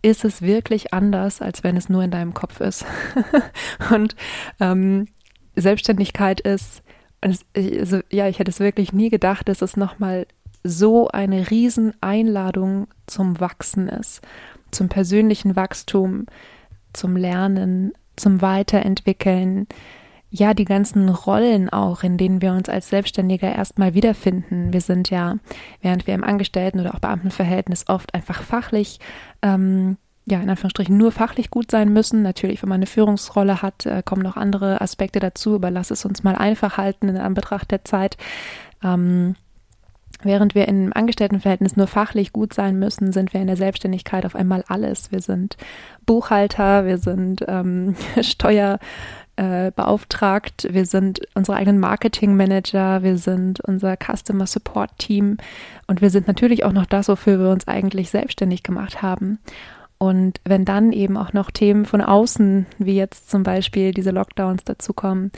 ist 0.00 0.24
es 0.24 0.40
wirklich 0.40 0.94
anders, 0.94 1.42
als 1.42 1.62
wenn 1.62 1.76
es 1.76 1.90
nur 1.90 2.02
in 2.02 2.10
deinem 2.10 2.32
Kopf 2.32 2.60
ist. 2.60 2.86
und 3.94 4.16
ähm, 4.60 5.08
Selbstständigkeit 5.56 6.40
ist, 6.40 6.82
also, 7.20 8.00
ja, 8.10 8.28
ich 8.28 8.38
hätte 8.38 8.50
es 8.50 8.60
wirklich 8.60 8.92
nie 8.92 9.10
gedacht, 9.10 9.48
dass 9.48 9.60
es 9.60 9.76
nochmal 9.76 10.26
so 10.64 11.08
eine 11.08 11.50
Rieseneinladung 11.50 12.86
zum 13.06 13.40
Wachsen 13.40 13.88
ist, 13.88 14.22
zum 14.70 14.88
persönlichen 14.88 15.56
Wachstum, 15.56 16.26
zum 16.92 17.16
Lernen, 17.16 17.92
zum 18.16 18.40
Weiterentwickeln, 18.40 19.66
ja, 20.30 20.52
die 20.52 20.64
ganzen 20.64 21.08
Rollen 21.08 21.70
auch, 21.70 22.02
in 22.02 22.18
denen 22.18 22.42
wir 22.42 22.52
uns 22.52 22.68
als 22.68 22.90
Selbstständiger 22.90 23.50
erstmal 23.50 23.94
wiederfinden. 23.94 24.72
Wir 24.72 24.80
sind 24.80 25.10
ja, 25.10 25.36
während 25.80 26.06
wir 26.06 26.14
im 26.14 26.24
Angestellten- 26.24 26.80
oder 26.80 26.94
auch 26.94 27.00
Beamtenverhältnis 27.00 27.88
oft 27.88 28.14
einfach 28.14 28.42
fachlich, 28.42 29.00
ähm, 29.40 29.96
ja, 30.26 30.40
in 30.40 30.50
Anführungsstrichen 30.50 30.96
nur 30.96 31.12
fachlich 31.12 31.50
gut 31.50 31.70
sein 31.70 31.90
müssen. 31.90 32.22
Natürlich, 32.22 32.62
wenn 32.62 32.68
man 32.68 32.76
eine 32.76 32.86
Führungsrolle 32.86 33.62
hat, 33.62 33.86
äh, 33.86 34.02
kommen 34.04 34.22
noch 34.22 34.36
andere 34.36 34.82
Aspekte 34.82 35.20
dazu, 35.20 35.54
aber 35.54 35.70
lass 35.70 35.90
es 35.90 36.04
uns 36.04 36.22
mal 36.22 36.36
einfach 36.36 36.76
halten 36.76 37.08
in 37.08 37.16
Anbetracht 37.16 37.70
der 37.70 37.86
Zeit. 37.86 38.18
Ähm, 38.84 39.34
Während 40.22 40.56
wir 40.56 40.66
im 40.66 40.92
Angestelltenverhältnis 40.92 41.76
nur 41.76 41.86
fachlich 41.86 42.32
gut 42.32 42.52
sein 42.52 42.76
müssen, 42.76 43.12
sind 43.12 43.32
wir 43.32 43.40
in 43.40 43.46
der 43.46 43.56
Selbstständigkeit 43.56 44.26
auf 44.26 44.34
einmal 44.34 44.64
alles. 44.66 45.12
Wir 45.12 45.20
sind 45.20 45.56
Buchhalter, 46.06 46.86
wir 46.86 46.98
sind 46.98 47.44
ähm, 47.46 47.94
Steuer, 48.20 48.80
äh, 49.38 49.70
beauftragt. 49.74 50.66
Wir 50.70 50.84
sind 50.84 51.20
unsere 51.34 51.56
eigenen 51.56 51.78
Marketing-Manager, 51.78 53.02
wir 53.02 53.16
sind 53.18 53.60
unser 53.60 53.96
Customer 53.96 54.46
Support 54.46 54.90
Team 54.98 55.36
und 55.86 56.00
wir 56.02 56.10
sind 56.10 56.26
natürlich 56.26 56.64
auch 56.64 56.72
noch 56.72 56.86
das, 56.86 57.08
wofür 57.08 57.38
wir 57.38 57.50
uns 57.50 57.68
eigentlich 57.68 58.10
selbstständig 58.10 58.64
gemacht 58.64 59.00
haben. 59.00 59.38
Und 59.96 60.40
wenn 60.44 60.64
dann 60.64 60.92
eben 60.92 61.16
auch 61.16 61.32
noch 61.32 61.50
Themen 61.50 61.84
von 61.84 62.00
außen, 62.00 62.66
wie 62.78 62.96
jetzt 62.96 63.30
zum 63.30 63.44
Beispiel 63.44 63.92
diese 63.92 64.10
Lockdowns 64.10 64.64
dazukommen, 64.64 65.30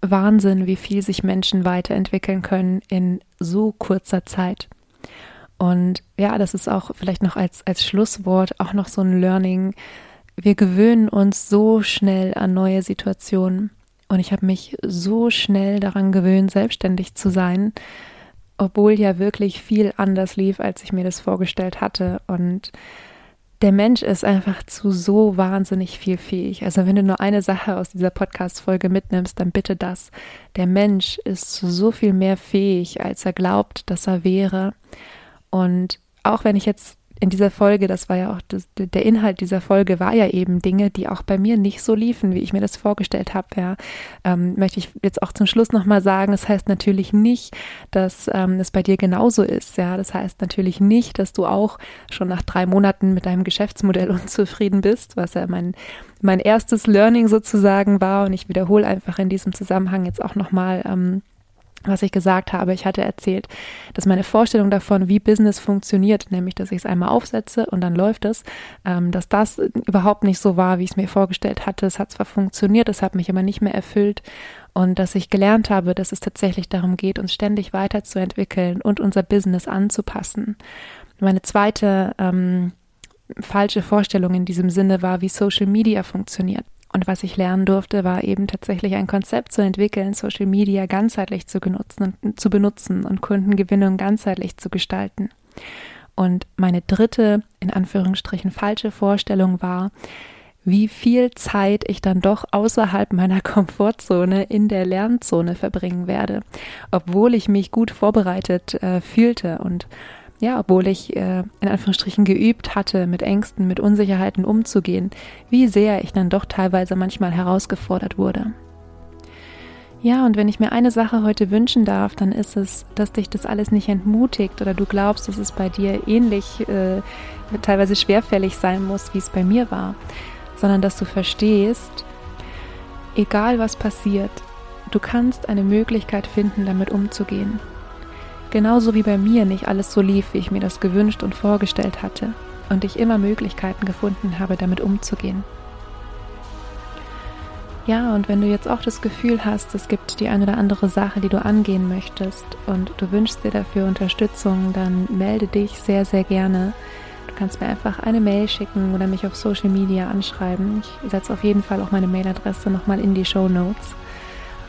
Wahnsinn, 0.00 0.66
wie 0.66 0.76
viel 0.76 1.02
sich 1.02 1.22
Menschen 1.22 1.64
weiterentwickeln 1.64 2.42
können 2.42 2.80
in 2.88 3.20
so 3.38 3.72
kurzer 3.72 4.24
Zeit. 4.24 4.68
Und 5.58 6.02
ja, 6.18 6.38
das 6.38 6.54
ist 6.54 6.68
auch 6.68 6.90
vielleicht 6.94 7.22
noch 7.22 7.36
als, 7.36 7.64
als 7.66 7.84
Schlusswort 7.84 8.58
auch 8.58 8.72
noch 8.72 8.88
so 8.88 9.02
ein 9.02 9.20
Learning, 9.20 9.74
wir 10.36 10.54
gewöhnen 10.54 11.08
uns 11.08 11.48
so 11.48 11.82
schnell 11.82 12.34
an 12.34 12.54
neue 12.54 12.82
Situationen. 12.82 13.70
Und 14.08 14.20
ich 14.20 14.32
habe 14.32 14.44
mich 14.44 14.76
so 14.82 15.30
schnell 15.30 15.80
daran 15.80 16.12
gewöhnt, 16.12 16.50
selbstständig 16.50 17.14
zu 17.14 17.30
sein, 17.30 17.72
obwohl 18.58 18.92
ja 18.92 19.18
wirklich 19.18 19.62
viel 19.62 19.92
anders 19.96 20.36
lief, 20.36 20.60
als 20.60 20.82
ich 20.82 20.92
mir 20.92 21.04
das 21.04 21.20
vorgestellt 21.20 21.80
hatte. 21.80 22.20
Und 22.26 22.72
der 23.62 23.72
Mensch 23.72 24.02
ist 24.02 24.24
einfach 24.24 24.64
zu 24.64 24.90
so 24.90 25.36
wahnsinnig 25.36 25.98
viel 25.98 26.18
fähig. 26.18 26.64
Also 26.64 26.84
wenn 26.84 26.96
du 26.96 27.02
nur 27.02 27.20
eine 27.20 27.42
Sache 27.42 27.76
aus 27.76 27.90
dieser 27.90 28.10
Podcast-Folge 28.10 28.88
mitnimmst, 28.88 29.38
dann 29.38 29.52
bitte 29.52 29.76
das. 29.76 30.10
Der 30.56 30.66
Mensch 30.66 31.18
ist 31.24 31.52
zu 31.52 31.70
so 31.70 31.92
viel 31.92 32.12
mehr 32.12 32.36
fähig, 32.36 33.02
als 33.02 33.24
er 33.24 33.32
glaubt, 33.32 33.88
dass 33.88 34.08
er 34.08 34.24
wäre. 34.24 34.74
Und 35.50 36.00
auch 36.24 36.44
wenn 36.44 36.56
ich 36.56 36.66
jetzt 36.66 36.98
in 37.22 37.30
dieser 37.30 37.52
Folge, 37.52 37.86
das 37.86 38.08
war 38.08 38.16
ja 38.16 38.32
auch 38.32 38.40
das, 38.48 38.66
der 38.76 39.06
Inhalt 39.06 39.40
dieser 39.40 39.60
Folge, 39.60 40.00
war 40.00 40.12
ja 40.12 40.26
eben 40.26 40.60
Dinge, 40.60 40.90
die 40.90 41.08
auch 41.08 41.22
bei 41.22 41.38
mir 41.38 41.56
nicht 41.56 41.80
so 41.80 41.94
liefen, 41.94 42.34
wie 42.34 42.40
ich 42.40 42.52
mir 42.52 42.60
das 42.60 42.76
vorgestellt 42.76 43.32
habe. 43.32 43.46
Ja, 43.56 43.76
ähm, 44.24 44.54
möchte 44.56 44.80
ich 44.80 44.90
jetzt 45.04 45.22
auch 45.22 45.30
zum 45.30 45.46
Schluss 45.46 45.70
nochmal 45.70 46.02
sagen, 46.02 46.32
das 46.32 46.48
heißt 46.48 46.68
natürlich 46.68 47.12
nicht, 47.12 47.56
dass 47.92 48.28
ähm, 48.34 48.58
es 48.58 48.72
bei 48.72 48.82
dir 48.82 48.96
genauso 48.96 49.44
ist. 49.44 49.76
Ja, 49.76 49.96
das 49.96 50.12
heißt 50.14 50.40
natürlich 50.40 50.80
nicht, 50.80 51.20
dass 51.20 51.32
du 51.32 51.46
auch 51.46 51.78
schon 52.10 52.26
nach 52.26 52.42
drei 52.42 52.66
Monaten 52.66 53.14
mit 53.14 53.24
deinem 53.24 53.44
Geschäftsmodell 53.44 54.10
unzufrieden 54.10 54.80
bist, 54.80 55.16
was 55.16 55.34
ja 55.34 55.46
mein 55.46 55.74
mein 56.22 56.40
erstes 56.40 56.88
Learning 56.88 57.28
sozusagen 57.28 58.00
war. 58.00 58.26
Und 58.26 58.32
ich 58.32 58.48
wiederhole 58.48 58.84
einfach 58.84 59.20
in 59.20 59.28
diesem 59.28 59.52
Zusammenhang 59.52 60.06
jetzt 60.06 60.20
auch 60.20 60.34
nochmal 60.34 60.82
ähm, 60.84 61.22
was 61.84 62.02
ich 62.02 62.12
gesagt 62.12 62.52
habe. 62.52 62.72
Ich 62.72 62.86
hatte 62.86 63.02
erzählt, 63.02 63.48
dass 63.94 64.06
meine 64.06 64.24
Vorstellung 64.24 64.70
davon, 64.70 65.08
wie 65.08 65.20
Business 65.20 65.58
funktioniert, 65.58 66.30
nämlich, 66.30 66.54
dass 66.54 66.72
ich 66.72 66.78
es 66.78 66.86
einmal 66.86 67.10
aufsetze 67.10 67.66
und 67.66 67.80
dann 67.80 67.94
läuft 67.94 68.24
es, 68.24 68.44
ähm, 68.84 69.10
dass 69.10 69.28
das 69.28 69.58
überhaupt 69.58 70.24
nicht 70.24 70.38
so 70.38 70.56
war, 70.56 70.78
wie 70.78 70.84
ich 70.84 70.90
es 70.90 70.96
mir 70.96 71.08
vorgestellt 71.08 71.66
hatte. 71.66 71.86
Es 71.86 71.98
hat 71.98 72.10
zwar 72.10 72.26
funktioniert, 72.26 72.88
es 72.88 73.02
hat 73.02 73.14
mich 73.14 73.28
aber 73.30 73.42
nicht 73.42 73.60
mehr 73.60 73.74
erfüllt 73.74 74.22
und 74.74 74.98
dass 74.98 75.14
ich 75.14 75.30
gelernt 75.30 75.70
habe, 75.70 75.94
dass 75.94 76.12
es 76.12 76.20
tatsächlich 76.20 76.68
darum 76.68 76.96
geht, 76.96 77.18
uns 77.18 77.32
ständig 77.32 77.72
weiterzuentwickeln 77.72 78.80
und 78.80 79.00
unser 79.00 79.22
Business 79.22 79.68
anzupassen. 79.68 80.56
Meine 81.20 81.42
zweite 81.42 82.14
ähm, 82.18 82.72
falsche 83.40 83.82
Vorstellung 83.82 84.34
in 84.34 84.44
diesem 84.44 84.70
Sinne 84.70 85.02
war, 85.02 85.20
wie 85.20 85.28
Social 85.28 85.66
Media 85.66 86.02
funktioniert. 86.02 86.64
Und 86.92 87.06
was 87.06 87.22
ich 87.22 87.36
lernen 87.36 87.64
durfte, 87.64 88.04
war 88.04 88.22
eben 88.22 88.46
tatsächlich 88.46 88.94
ein 88.94 89.06
Konzept 89.06 89.52
zu 89.52 89.62
entwickeln, 89.62 90.12
Social 90.12 90.46
Media 90.46 90.86
ganzheitlich 90.86 91.46
zu 91.46 91.58
benutzen, 91.58 92.14
zu 92.36 92.50
benutzen 92.50 93.04
und 93.04 93.22
Kundengewinnung 93.22 93.96
ganzheitlich 93.96 94.58
zu 94.58 94.68
gestalten. 94.68 95.30
Und 96.14 96.46
meine 96.56 96.82
dritte, 96.82 97.42
in 97.60 97.70
Anführungsstrichen, 97.70 98.50
falsche 98.50 98.90
Vorstellung 98.90 99.62
war, 99.62 99.90
wie 100.64 100.86
viel 100.86 101.30
Zeit 101.32 101.84
ich 101.88 102.00
dann 102.00 102.20
doch 102.20 102.44
außerhalb 102.50 103.12
meiner 103.12 103.40
Komfortzone 103.42 104.44
in 104.44 104.68
der 104.68 104.84
Lernzone 104.84 105.54
verbringen 105.54 106.06
werde, 106.06 106.42
obwohl 106.90 107.34
ich 107.34 107.48
mich 107.48 107.70
gut 107.70 107.90
vorbereitet 107.90 108.74
äh, 108.82 109.00
fühlte 109.00 109.58
und 109.58 109.86
ja, 110.42 110.58
obwohl 110.58 110.88
ich 110.88 111.14
äh, 111.16 111.44
in 111.60 111.68
Anführungsstrichen 111.68 112.24
geübt 112.24 112.74
hatte, 112.74 113.06
mit 113.06 113.22
Ängsten, 113.22 113.68
mit 113.68 113.78
Unsicherheiten 113.78 114.44
umzugehen, 114.44 115.12
wie 115.50 115.68
sehr 115.68 116.02
ich 116.02 116.12
dann 116.12 116.30
doch 116.30 116.44
teilweise 116.44 116.96
manchmal 116.96 117.30
herausgefordert 117.30 118.18
wurde. 118.18 118.52
Ja, 120.02 120.26
und 120.26 120.36
wenn 120.36 120.48
ich 120.48 120.58
mir 120.58 120.72
eine 120.72 120.90
Sache 120.90 121.22
heute 121.22 121.52
wünschen 121.52 121.84
darf, 121.84 122.16
dann 122.16 122.32
ist 122.32 122.56
es, 122.56 122.86
dass 122.96 123.12
dich 123.12 123.30
das 123.30 123.46
alles 123.46 123.70
nicht 123.70 123.88
entmutigt 123.88 124.60
oder 124.60 124.74
du 124.74 124.84
glaubst, 124.84 125.28
dass 125.28 125.38
es 125.38 125.52
bei 125.52 125.68
dir 125.68 126.08
ähnlich, 126.08 126.68
äh, 126.68 127.02
teilweise 127.62 127.94
schwerfällig 127.94 128.56
sein 128.56 128.84
muss, 128.84 129.14
wie 129.14 129.18
es 129.18 129.30
bei 129.30 129.44
mir 129.44 129.70
war, 129.70 129.94
sondern 130.56 130.80
dass 130.80 130.98
du 130.98 131.04
verstehst, 131.04 132.04
egal 133.14 133.60
was 133.60 133.76
passiert, 133.76 134.32
du 134.90 134.98
kannst 134.98 135.48
eine 135.48 135.62
Möglichkeit 135.62 136.26
finden, 136.26 136.66
damit 136.66 136.90
umzugehen. 136.90 137.60
Genauso 138.52 138.92
wie 138.92 139.02
bei 139.02 139.16
mir 139.16 139.46
nicht 139.46 139.66
alles 139.66 139.94
so 139.94 140.02
lief, 140.02 140.34
wie 140.34 140.38
ich 140.38 140.50
mir 140.50 140.60
das 140.60 140.78
gewünscht 140.78 141.22
und 141.22 141.34
vorgestellt 141.34 142.02
hatte 142.02 142.34
und 142.68 142.84
ich 142.84 142.98
immer 142.98 143.16
Möglichkeiten 143.16 143.86
gefunden 143.86 144.38
habe, 144.38 144.56
damit 144.56 144.82
umzugehen. 144.82 145.42
Ja, 147.86 148.14
und 148.14 148.28
wenn 148.28 148.42
du 148.42 148.46
jetzt 148.46 148.68
auch 148.68 148.82
das 148.82 149.00
Gefühl 149.00 149.46
hast, 149.46 149.74
es 149.74 149.88
gibt 149.88 150.20
die 150.20 150.28
eine 150.28 150.44
oder 150.44 150.58
andere 150.58 150.90
Sache, 150.90 151.20
die 151.20 151.30
du 151.30 151.42
angehen 151.42 151.88
möchtest 151.88 152.44
und 152.66 152.92
du 152.98 153.10
wünschst 153.10 153.42
dir 153.42 153.50
dafür 153.50 153.86
Unterstützung, 153.86 154.74
dann 154.74 155.08
melde 155.08 155.46
dich 155.46 155.78
sehr, 155.78 156.04
sehr 156.04 156.22
gerne. 156.22 156.74
Du 157.28 157.34
kannst 157.34 157.58
mir 157.58 157.68
einfach 157.68 158.00
eine 158.00 158.20
Mail 158.20 158.48
schicken 158.48 158.94
oder 158.94 159.06
mich 159.06 159.26
auf 159.26 159.34
Social 159.34 159.70
Media 159.70 160.10
anschreiben. 160.10 160.82
Ich 161.02 161.10
setze 161.10 161.32
auf 161.32 161.42
jeden 161.42 161.62
Fall 161.62 161.80
auch 161.80 161.90
meine 161.90 162.06
Mailadresse 162.06 162.68
nochmal 162.68 163.00
in 163.00 163.14
die 163.14 163.24
Show 163.24 163.48
Notes. 163.48 163.94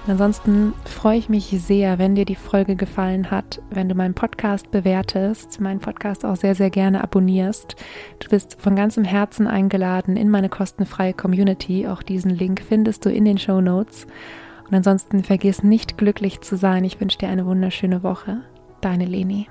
Ansonsten 0.05 0.73
freue 0.83 1.17
ich 1.17 1.29
mich 1.29 1.45
sehr, 1.45 1.97
wenn 1.97 2.15
dir 2.15 2.25
die 2.25 2.35
Folge 2.35 2.75
gefallen 2.75 3.31
hat, 3.31 3.61
wenn 3.69 3.87
du 3.87 3.95
meinen 3.95 4.13
Podcast 4.13 4.69
bewertest, 4.69 5.61
meinen 5.61 5.79
Podcast 5.79 6.25
auch 6.25 6.35
sehr, 6.35 6.55
sehr 6.55 6.69
gerne 6.69 7.01
abonnierst. 7.01 7.77
Du 8.19 8.27
bist 8.27 8.57
von 8.59 8.75
ganzem 8.75 9.05
Herzen 9.05 9.47
eingeladen 9.47 10.17
in 10.17 10.29
meine 10.29 10.49
kostenfreie 10.49 11.13
Community. 11.13 11.87
Auch 11.87 12.03
diesen 12.03 12.31
Link 12.31 12.61
findest 12.67 13.05
du 13.05 13.09
in 13.09 13.23
den 13.23 13.37
Show 13.37 13.61
Notes. 13.61 14.05
Und 14.65 14.73
Und 14.73 14.77
ansonsten 14.77 15.23
vergiss 15.23 15.61
nicht 15.61 15.99
glücklich 15.99 16.41
zu 16.41 16.57
sein. 16.57 16.83
Ich 16.83 16.99
wünsche 16.99 17.19
dir 17.19 17.29
eine 17.29 17.45
wunderschöne 17.45 18.01
Woche. 18.01 18.41
Deine 18.81 19.05
Leni. 19.05 19.47